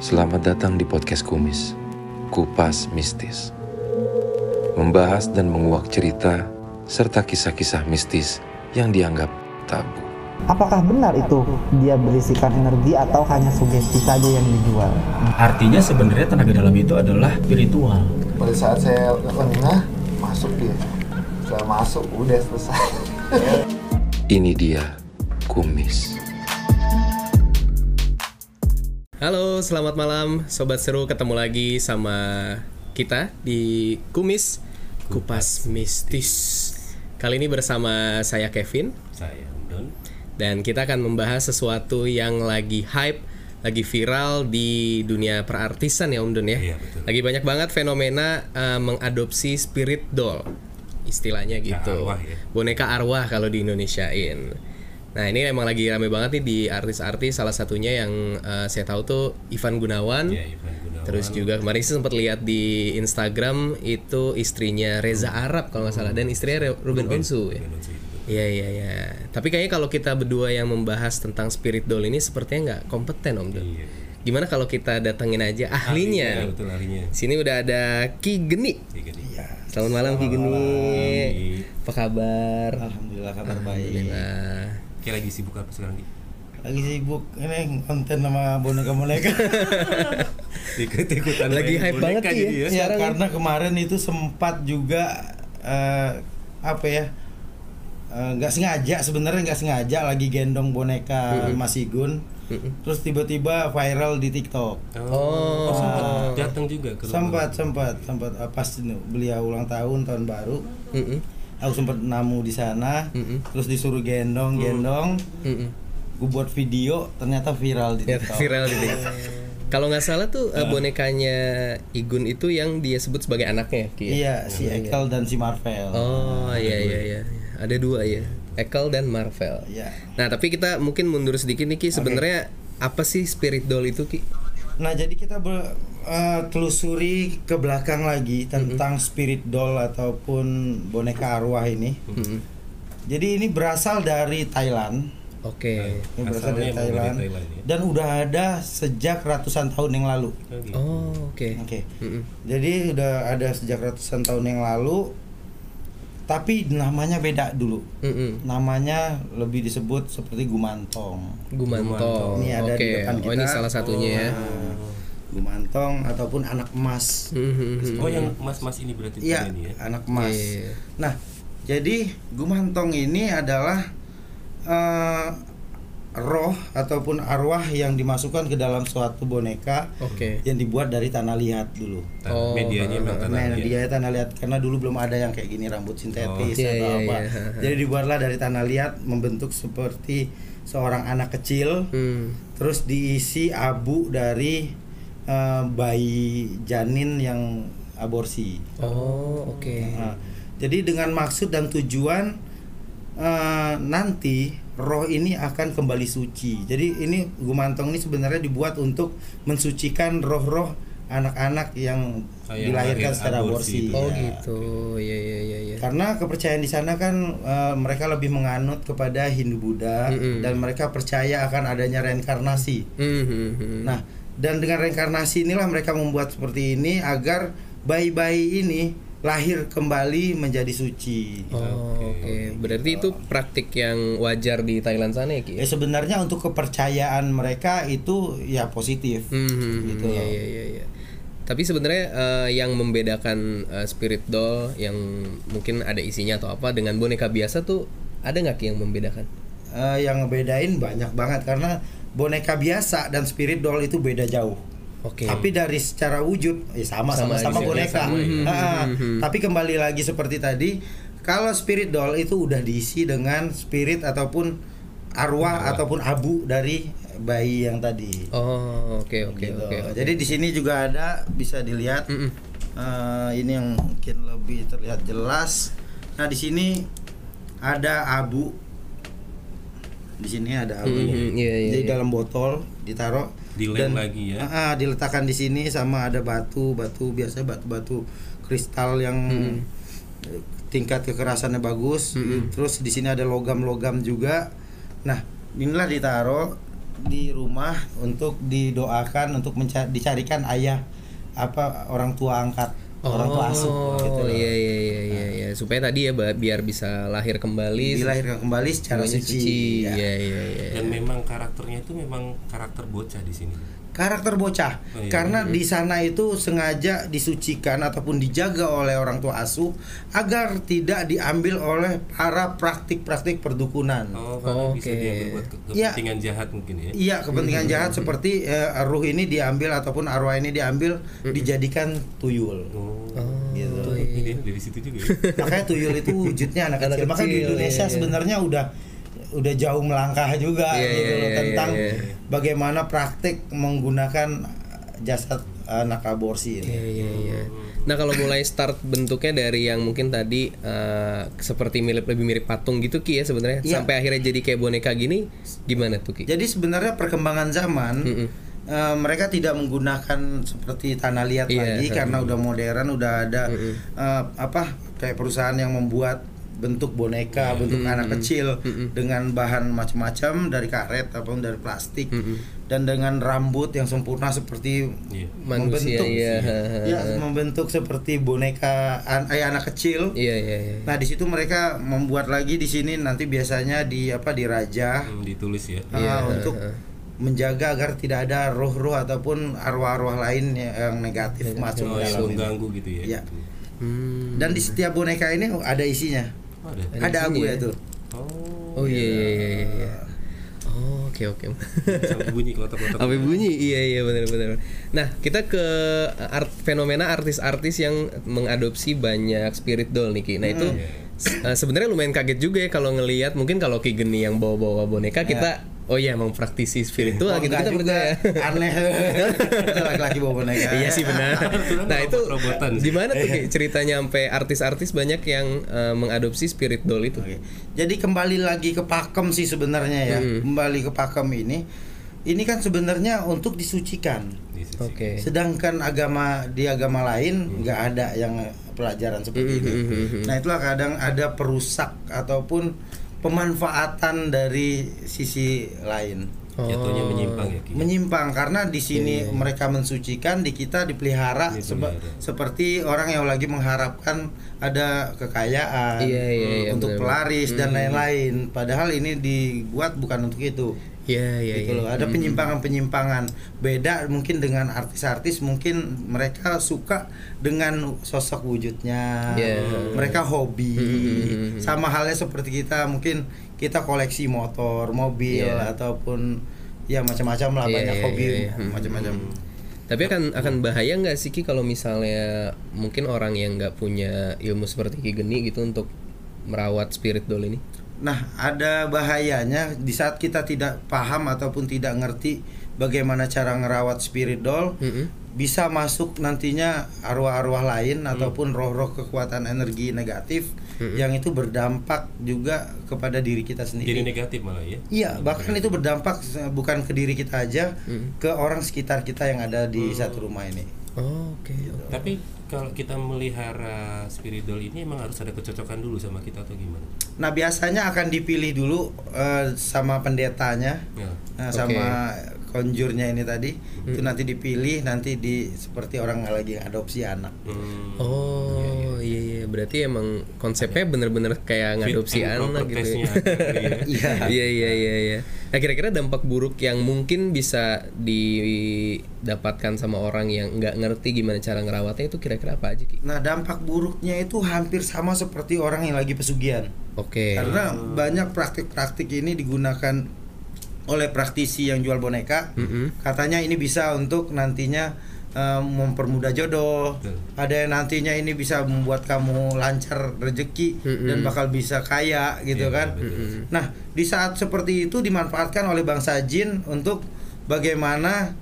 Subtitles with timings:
[0.00, 1.76] Selamat datang di podcast Kumis,
[2.32, 3.52] Kupas Mistis.
[4.72, 6.48] Membahas dan menguak cerita
[6.88, 8.40] serta kisah-kisah mistis
[8.72, 9.28] yang dianggap
[9.68, 10.00] tabu.
[10.48, 11.44] Apakah benar itu
[11.84, 14.88] dia berisikan energi atau hanya sugesti saja yang dijual?
[15.36, 18.00] Artinya sebenarnya tenaga dalam itu adalah spiritual.
[18.40, 19.84] pada saat saya lengah
[20.16, 20.72] masuk dia
[21.44, 22.88] setelah masuk udah selesai
[24.32, 24.96] Ini dia
[25.44, 26.29] Kumis.
[29.20, 30.28] Halo, selamat malam.
[30.48, 32.56] Sobat Seru ketemu lagi sama
[32.96, 34.64] kita di Kumis
[35.12, 36.32] Kupas Mistis.
[37.20, 38.96] Kali ini bersama saya Kevin.
[39.12, 39.92] Saya Don.
[40.40, 43.20] Dan kita akan membahas sesuatu yang lagi hype
[43.60, 46.56] Lagi viral di dunia perartisan ya Om Don ya.
[46.56, 47.04] Iya, betul.
[47.04, 50.48] Lagi banyak banget fenomena eh, mengadopsi spirit doll
[51.04, 52.08] Istilahnya gitu.
[52.08, 52.40] Arwah ya.
[52.56, 54.69] Boneka arwah kalau di Indonesiain
[55.10, 59.00] Nah ini emang lagi rame banget nih di artis-artis salah satunya yang eh, saya tahu
[59.02, 61.02] tuh Ivan Gunawan Ya, Ivan Gunawan.
[61.02, 62.62] Terus juga kemarin sih sempat lihat di
[62.94, 67.58] Instagram itu istrinya Reza Arab kalau nggak salah dan istrinya Re- Ruben Onsu ya.
[68.30, 68.92] Iya iya iya.
[69.28, 73.48] Tapi kayaknya kalau kita berdua yang membahas tentang spirit doll ini sepertinya nggak kompeten Om
[73.50, 73.66] Don.
[73.66, 73.86] Iya.
[74.20, 76.30] Gimana kalau kita datengin aja Iya, ahlinya?
[76.46, 77.08] betul ahlinya.
[77.10, 77.82] Sini udah ada
[78.20, 78.78] Ki Geni.
[78.94, 79.22] Iya, gini.
[79.66, 80.70] Selamat malam Ki Geni.
[81.82, 82.70] Apa kabar?
[82.78, 83.88] Alhamdulillah kabar baik.
[83.88, 84.89] Alhamdulillah.
[85.00, 86.04] Kayak lagi sibuk apa sekarang Ki?
[86.60, 89.32] Lagi sibuk ini konten sama boneka-boneka.
[90.84, 92.52] Ikut-ikutan Lagi main hype boneka banget, jadi ya.
[92.52, 95.34] ya Sekarang karena kemarin itu sempat juga
[95.64, 96.20] eh,
[96.60, 97.04] apa ya?
[98.10, 102.20] eh, nggak sengaja sebenarnya nggak sengaja lagi gendong boneka Mas Igun.
[102.82, 104.76] Terus tiba-tiba viral di TikTok.
[104.98, 105.70] Oh.
[105.70, 107.06] Oh, sempat datang juga ke.
[107.06, 108.68] Sempat sempat sempat pas
[109.06, 110.58] beliau ulang tahun tahun baru.
[110.90, 111.39] Mm-mm.
[111.60, 113.12] Aku sempat namu di sana.
[113.12, 113.44] Mm-mm.
[113.52, 115.20] Terus disuruh gendong, gendong.
[115.44, 115.68] Mm-mm.
[116.16, 118.36] Gue buat video ternyata viral di TikTok.
[118.40, 119.14] viral di TikTok.
[119.70, 121.36] Kalau nggak salah tuh eh, bonekanya
[121.94, 124.10] Igun itu yang dia sebut sebagai anaknya, Ki.
[124.10, 124.10] ya?
[124.10, 125.94] Iya, si Ekel dan si Marvel.
[125.94, 127.20] Oh iya iya iya.
[127.60, 128.26] Ada dua ya.
[128.58, 129.62] Ekel dan Marvel.
[129.70, 129.94] Iya.
[130.18, 131.88] Nah tapi kita mungkin mundur sedikit nih Ki.
[131.94, 132.50] Sebenarnya
[132.82, 134.24] apa sih spirit doll itu Ki?
[134.78, 140.46] Nah, jadi kita ber- eh, telusuri ke belakang lagi tentang spirit doll ataupun
[140.88, 141.98] boneka arwah ini.
[142.06, 142.38] Mm-mm.
[143.04, 145.10] Jadi ini berasal dari Thailand.
[145.40, 146.04] Oke.
[146.16, 147.16] Ini berasal dari emang dari Thailand.
[147.16, 147.62] Thailand ya.
[147.64, 150.30] Dan udah ada sejak ratusan tahun yang lalu.
[150.36, 150.74] Oh, gitu.
[150.76, 151.48] Oh oke.
[151.64, 151.78] Oke.
[151.98, 152.22] Mm-mm.
[152.44, 155.16] Jadi udah ada sejak ratusan tahun yang lalu.
[156.30, 157.82] Tapi namanya beda dulu.
[158.00, 158.46] Mm-mm.
[158.46, 161.26] Namanya lebih disebut seperti gumantong.
[161.50, 162.38] Gumantong.
[162.38, 162.86] Ini ada Oke.
[162.86, 163.50] di depan Oh ini kita.
[163.50, 164.28] salah satunya ya.
[164.30, 164.78] Nah,
[165.30, 167.34] gumantong ataupun anak emas.
[167.34, 167.98] Mhm.
[167.98, 169.72] Oh, yang mas-mas ini berarti Iya, bukan ini ya?
[169.82, 170.30] anak emas.
[170.30, 170.70] Iya.
[170.98, 171.12] Nah,
[171.62, 171.96] jadi
[172.30, 173.90] gumantong ini adalah
[174.62, 175.28] eh,
[176.20, 180.40] roh ataupun arwah yang dimasukkan ke dalam suatu boneka Oke.
[180.42, 182.00] yang dibuat dari tanah liat dulu.
[182.24, 183.64] Oh, medianya memang tanah Nah, liat.
[183.64, 186.62] dia tanah liat karena dulu belum ada yang kayak gini rambut sintetis Oh.
[186.62, 187.14] Iya, atau iya, apa.
[187.18, 187.42] iya.
[187.60, 190.30] Jadi dibuatlah dari tanah liat membentuk seperti
[190.62, 192.36] seorang anak kecil Hmm.
[192.54, 194.70] terus diisi abu dari
[195.22, 198.56] eh, bayi janin yang aborsi.
[198.78, 199.76] Oh oke.
[199.92, 200.16] Nah,
[200.56, 202.34] jadi dengan maksud dan tujuan
[203.14, 206.64] eh, nanti roh ini akan kembali suci.
[206.64, 209.14] Jadi ini gumantong ini sebenarnya dibuat untuk
[209.44, 210.72] mensucikan roh-roh
[211.06, 213.78] anak-anak yang Oh, yang dilahirkan lahir secara aborsi aborsi.
[213.82, 213.94] itu.
[213.94, 214.18] Oh Ya.
[214.20, 214.58] gitu.
[214.96, 215.76] Iya iya iya iya.
[215.76, 220.38] Karena kepercayaan di sana kan eh, mereka lebih menganut kepada Hindu Buddha Mm-mm.
[220.40, 222.86] dan mereka percaya akan adanya reinkarnasi.
[222.96, 223.82] Mhm.
[223.82, 224.02] Nah,
[224.34, 231.44] dan dengan reinkarnasi inilah mereka membuat seperti ini agar bayi-bayi ini lahir kembali menjadi suci.
[231.52, 232.56] Oh, oke.
[232.56, 235.60] Berarti itu praktik yang wajar di Thailand sana ya, Ki?
[235.60, 239.28] Ya sebenarnya untuk kepercayaan mereka itu ya positif.
[239.28, 240.84] Hmm, Gitu iya, iya, iya, iya.
[241.44, 244.96] Tapi sebenarnya eh, yang membedakan eh, spirit doll yang
[245.52, 247.84] mungkin ada isinya atau apa dengan boneka biasa tuh
[248.24, 249.28] ada nggak Ki yang membedakan?
[249.76, 251.84] Eh, yang ngebedain banyak banget karena
[252.16, 254.56] boneka biasa dan spirit doll itu beda jauh.
[255.00, 255.24] Oke.
[255.24, 258.04] Tapi dari secara wujud ya sama Sama sama sama boneka.
[258.04, 258.44] sama, iya.
[258.44, 259.16] Ah, Mhm.
[259.18, 260.76] Tapi kembali lagi seperti tadi,
[261.20, 264.60] kalau spirit doll itu udah diisi dengan spirit ataupun
[265.12, 268.28] arwah ataupun abu dari bayi yang tadi.
[268.30, 269.56] Oh, oke oke Gitu.
[269.58, 269.92] oke.
[269.92, 272.04] Jadi di sini juga ada bisa dilihat.
[272.06, 272.30] Mm-mm.
[272.70, 275.72] Eh, ini yang mungkin lebih terlihat jelas.
[276.14, 276.84] Nah di sini
[277.58, 278.52] ada abu.
[280.16, 280.92] Di sini ada abu.
[280.92, 281.90] Mm-mm, iya, iya, Jadi iya.
[281.90, 283.32] dalam botol ditaruh.
[283.52, 284.42] Dilem lagi ya.
[284.42, 288.06] Ah, diletakkan di sini sama ada batu, batu biasa batu-batu
[288.42, 292.14] kristal yang eh, tingkat kekerasannya bagus.
[292.48, 294.50] Terus di sini ada logam-logam juga.
[295.02, 295.20] Nah
[295.52, 296.54] inilah ditaruh
[297.00, 300.84] di rumah untuk didoakan untuk menca- dicarikan ayah
[301.32, 302.70] apa orang tua angkat
[303.00, 304.28] orang tua asuh gitu Oh loh.
[304.28, 309.02] iya iya iya iya iya supaya tadi ya biar bisa lahir kembali dilahirkan kembali secara
[309.02, 309.92] semuanya suci, ya.
[309.92, 310.66] Iya iya iya.
[310.72, 313.54] Dan memang karakternya itu memang karakter bocah di sini.
[313.90, 315.10] karakter bocah Oh, iya.
[315.10, 319.74] karena di sana itu sengaja disucikan ataupun dijaga oleh orang tua asuh
[320.10, 324.06] agar tidak diambil oleh para praktik-praktik perdukunan.
[324.14, 325.42] Oh, bisa Oke.
[325.42, 325.90] ke- Iya.
[325.90, 326.90] kepentingan jahat mungkin ya.
[326.94, 332.70] Iya kepentingan jahat seperti eh, ruh ini diambil ataupun arwah ini diambil dijadikan tuyul.
[332.72, 333.10] Oh.
[333.68, 333.90] Gitu.
[333.92, 335.06] Ini dia dari situ juga ya.
[335.44, 337.04] Makanya tuyul itu wujudnya anak, kecil.
[337.04, 337.92] Makanya di Indonesia iya.
[337.92, 338.64] sebenarnya udah
[339.30, 341.92] udah jauh melangkah juga Iya, gitu iya, loh iya, tentang iya.
[342.26, 344.28] bagaimana praktik menggunakan
[345.00, 345.40] jasad
[345.70, 346.66] anak aborsi ini.
[346.66, 347.40] Iya iya iya.
[347.80, 352.82] Nah kalau mulai start bentuknya dari yang mungkin tadi eh, seperti mirip lebih mirip patung
[352.84, 353.80] gitu ki ya sebenarnya Iya.
[353.80, 355.30] sampai akhirnya jadi kayak boneka gini
[355.64, 356.24] gimana tuh ki?
[356.28, 358.28] Jadi sebenarnya perkembangan zaman Mm-mm.
[358.62, 361.94] Eh, mereka tidak menggunakan seperti tanah liat Iya, lagi mm.
[361.94, 363.74] karena udah modern, udah ada Mm-mm.
[363.94, 364.62] eh, apa
[364.96, 368.92] kayak perusahaan yang membuat bentuk boneka, bentuk anak kecil Mm-mm.
[368.92, 372.68] dengan bahan macam-macam dari karet ataupun dari plastik Mm-mm.
[372.68, 375.24] dan dengan rambut yang sempurna seperti Iya.
[375.40, 376.36] Manusia, iya.
[376.84, 380.12] ya, membentuk seperti boneka an- eh, anak kecil.
[380.12, 380.76] Iya iya iya.
[380.84, 385.24] Nah di situ mereka membuat lagi di sini nanti biasanya di apa di raja Hmm,
[385.24, 385.80] ditulis ya.
[385.88, 386.60] ah, Iya, untuk
[387.20, 392.28] menjaga agar tidak ada roh-roh ataupun arwah-arwah lain yang negatif masuk Oh, ke dalam ini.
[392.32, 393.02] mengganggu gitu ya.
[393.06, 393.20] Iya.
[393.76, 394.36] Hmm.
[394.36, 396.24] Dan di setiap boneka ini ada isinya.
[396.60, 396.82] Oh, ada.
[396.90, 397.54] Ada Ada, abu ya ya?
[397.58, 397.74] tuh.
[398.12, 398.26] Oh.
[398.74, 399.66] Oh iya iya iya iya.
[399.78, 399.92] iya.
[400.66, 401.44] Oh oke oke.
[402.00, 402.98] Sampai bunyi kelotok-kelotok.
[402.98, 403.50] Apa bunyi?
[403.50, 404.48] Iya iya benar benar.
[404.90, 405.64] Nah kita ke
[406.22, 407.94] art fenomena artis-artis yang
[408.24, 410.34] mengadopsi banyak spirit doll nih Ki.
[410.36, 410.66] Nah itu
[411.16, 414.86] se- eh, sebenarnya lumayan kaget juga ya kalau ngelihat mungkin kalau Ki Geni yang bawa-bawa
[414.86, 417.76] boneka kita oh iya emang praktisi spiritual Oh, gitu kita juga.
[417.76, 418.14] percaya.
[418.46, 418.70] Aneh.
[419.90, 420.70] Laki-laki bawa boneka.
[420.72, 421.34] iya sih benar.
[421.84, 422.18] Nah itu
[422.80, 427.18] gimana tuh Ki ceritanya sampai artis-artis banyak yang eh, mengadopsi spirit doll itu?
[427.18, 427.42] Oke.
[427.74, 430.18] Jadi kembali lagi ke pakem sih sebenarnya ya.
[430.18, 430.46] Hmm.
[430.46, 431.66] Kembali ke pakem ini.
[432.20, 434.28] Ini kan sebenarnya untuk disucikan.
[434.78, 435.16] Oke.
[435.16, 437.08] Sedangkan agama di agama Hmm.
[437.08, 438.34] lain nggak ada yang
[438.70, 439.72] pelajaran seperti ini.
[440.24, 442.76] Nah itulah kadang ada perusak ataupun
[443.20, 444.70] pemanfaatan dari
[445.04, 445.48] sisi
[445.80, 446.28] lain.
[446.60, 447.60] Jatuhnya menyimpang ya.
[447.62, 447.72] Ki?
[447.72, 452.20] Menyimpang karena di sini Iya, mereka mensucikan, di kita dipelihara seba- Dipelihara.
[452.20, 454.28] seperti orang yang lagi mengharapkan
[454.58, 457.24] ada kekayaan Iya, iya, iya, untuk benar-benar.
[457.24, 458.34] pelaris dan lain-lain.
[458.50, 460.76] Padahal ini dibuat bukan untuk itu.
[461.10, 461.80] Iya iya gitu iya.
[461.82, 461.88] loh.
[461.90, 463.24] Ada penyimpangan-penyimpangan.
[463.58, 467.10] Beda mungkin dengan artis-artis mungkin mereka suka
[467.42, 469.34] dengan sosok wujudnya.
[469.34, 469.66] Iya.
[469.98, 470.76] Mereka hobi.
[471.58, 473.26] Sama halnya seperti kita mungkin
[473.58, 475.76] kita koleksi motor, mobil Iya.
[475.76, 476.40] ataupun
[476.90, 478.52] ya macam-macam lah Iya, banyak iya, hobi iya.
[478.56, 478.70] Hmm.
[478.72, 479.14] macam-macam.
[479.90, 484.64] Tapi akan akan bahaya nggak sih Ki kalau misalnya mungkin orang yang nggak punya ilmu
[484.64, 485.90] seperti Ki Geni gitu untuk
[486.46, 487.58] merawat spirit doll ini?
[488.00, 492.40] Nah, ada bahayanya di saat kita tidak paham ataupun tidak ngerti
[492.80, 495.12] bagaimana cara ngerawat spirit doll, Mm-mm.
[495.36, 500.48] bisa masuk nantinya arwah-arwah lain ataupun roh-roh kekuatan energi negatif
[500.80, 504.00] yang itu berdampak juga kepada diri kita Jadi sendiri.
[504.00, 504.80] negatif malah ya.
[504.88, 506.24] Iya, bahkan itu berdampak
[506.56, 507.76] bukan ke diri kita aja,
[508.16, 510.64] ke orang sekitar kita yang ada di satu rumah ini.
[510.98, 511.54] Oh, oke.
[511.54, 511.90] oke.
[511.92, 512.18] Tapi
[512.50, 516.82] kalau kita melihara spirit doll ini emang harus ada kecocokan dulu sama kita atau gimana?
[517.22, 520.82] Nah, biasanya akan dipilih dulu eh, sama pendetanya.
[520.98, 521.10] Ya.
[521.38, 522.10] Nah, sama
[522.50, 523.54] konjurnya ini tadi
[523.86, 527.30] itu nanti dipilih nanti di seperti orang lagi adopsi anak.
[527.46, 527.94] Hmm.
[528.02, 533.06] Oh iya iya berarti emang konsepnya bener-bener kayak ngadopsi anak gitu ya.
[533.06, 533.12] kali ya.
[533.90, 534.10] Iya.
[534.26, 535.18] Iya iya iya iya.
[535.50, 541.58] Nah kira-kira dampak buruk yang mungkin bisa didapatkan sama orang yang nggak ngerti gimana cara
[541.66, 543.02] ngerawatnya itu kira-kira apa aja Ki?
[543.02, 546.70] Nah, dampak buruknya itu hampir sama seperti orang yang lagi pesugihan.
[546.94, 547.34] Oke.
[547.34, 550.06] Karena banyak praktik-praktik ini digunakan
[550.86, 552.54] oleh praktisi yang jual boneka.
[552.54, 553.02] Mm-mm.
[553.02, 554.94] Katanya ini bisa untuk nantinya
[555.30, 556.98] eh, mempermudah jodoh.
[556.98, 557.16] Betul.
[557.34, 561.06] Ada yang nantinya ini bisa membuat kamu lancar rezeki Mm-mm.
[561.06, 562.88] dan bakal bisa kaya gitu Iya, kan.
[562.94, 563.46] betul.
[563.48, 567.02] Nah, di saat seperti itu dimanfaatkan oleh bangsa jin untuk
[567.46, 568.34] bagaimana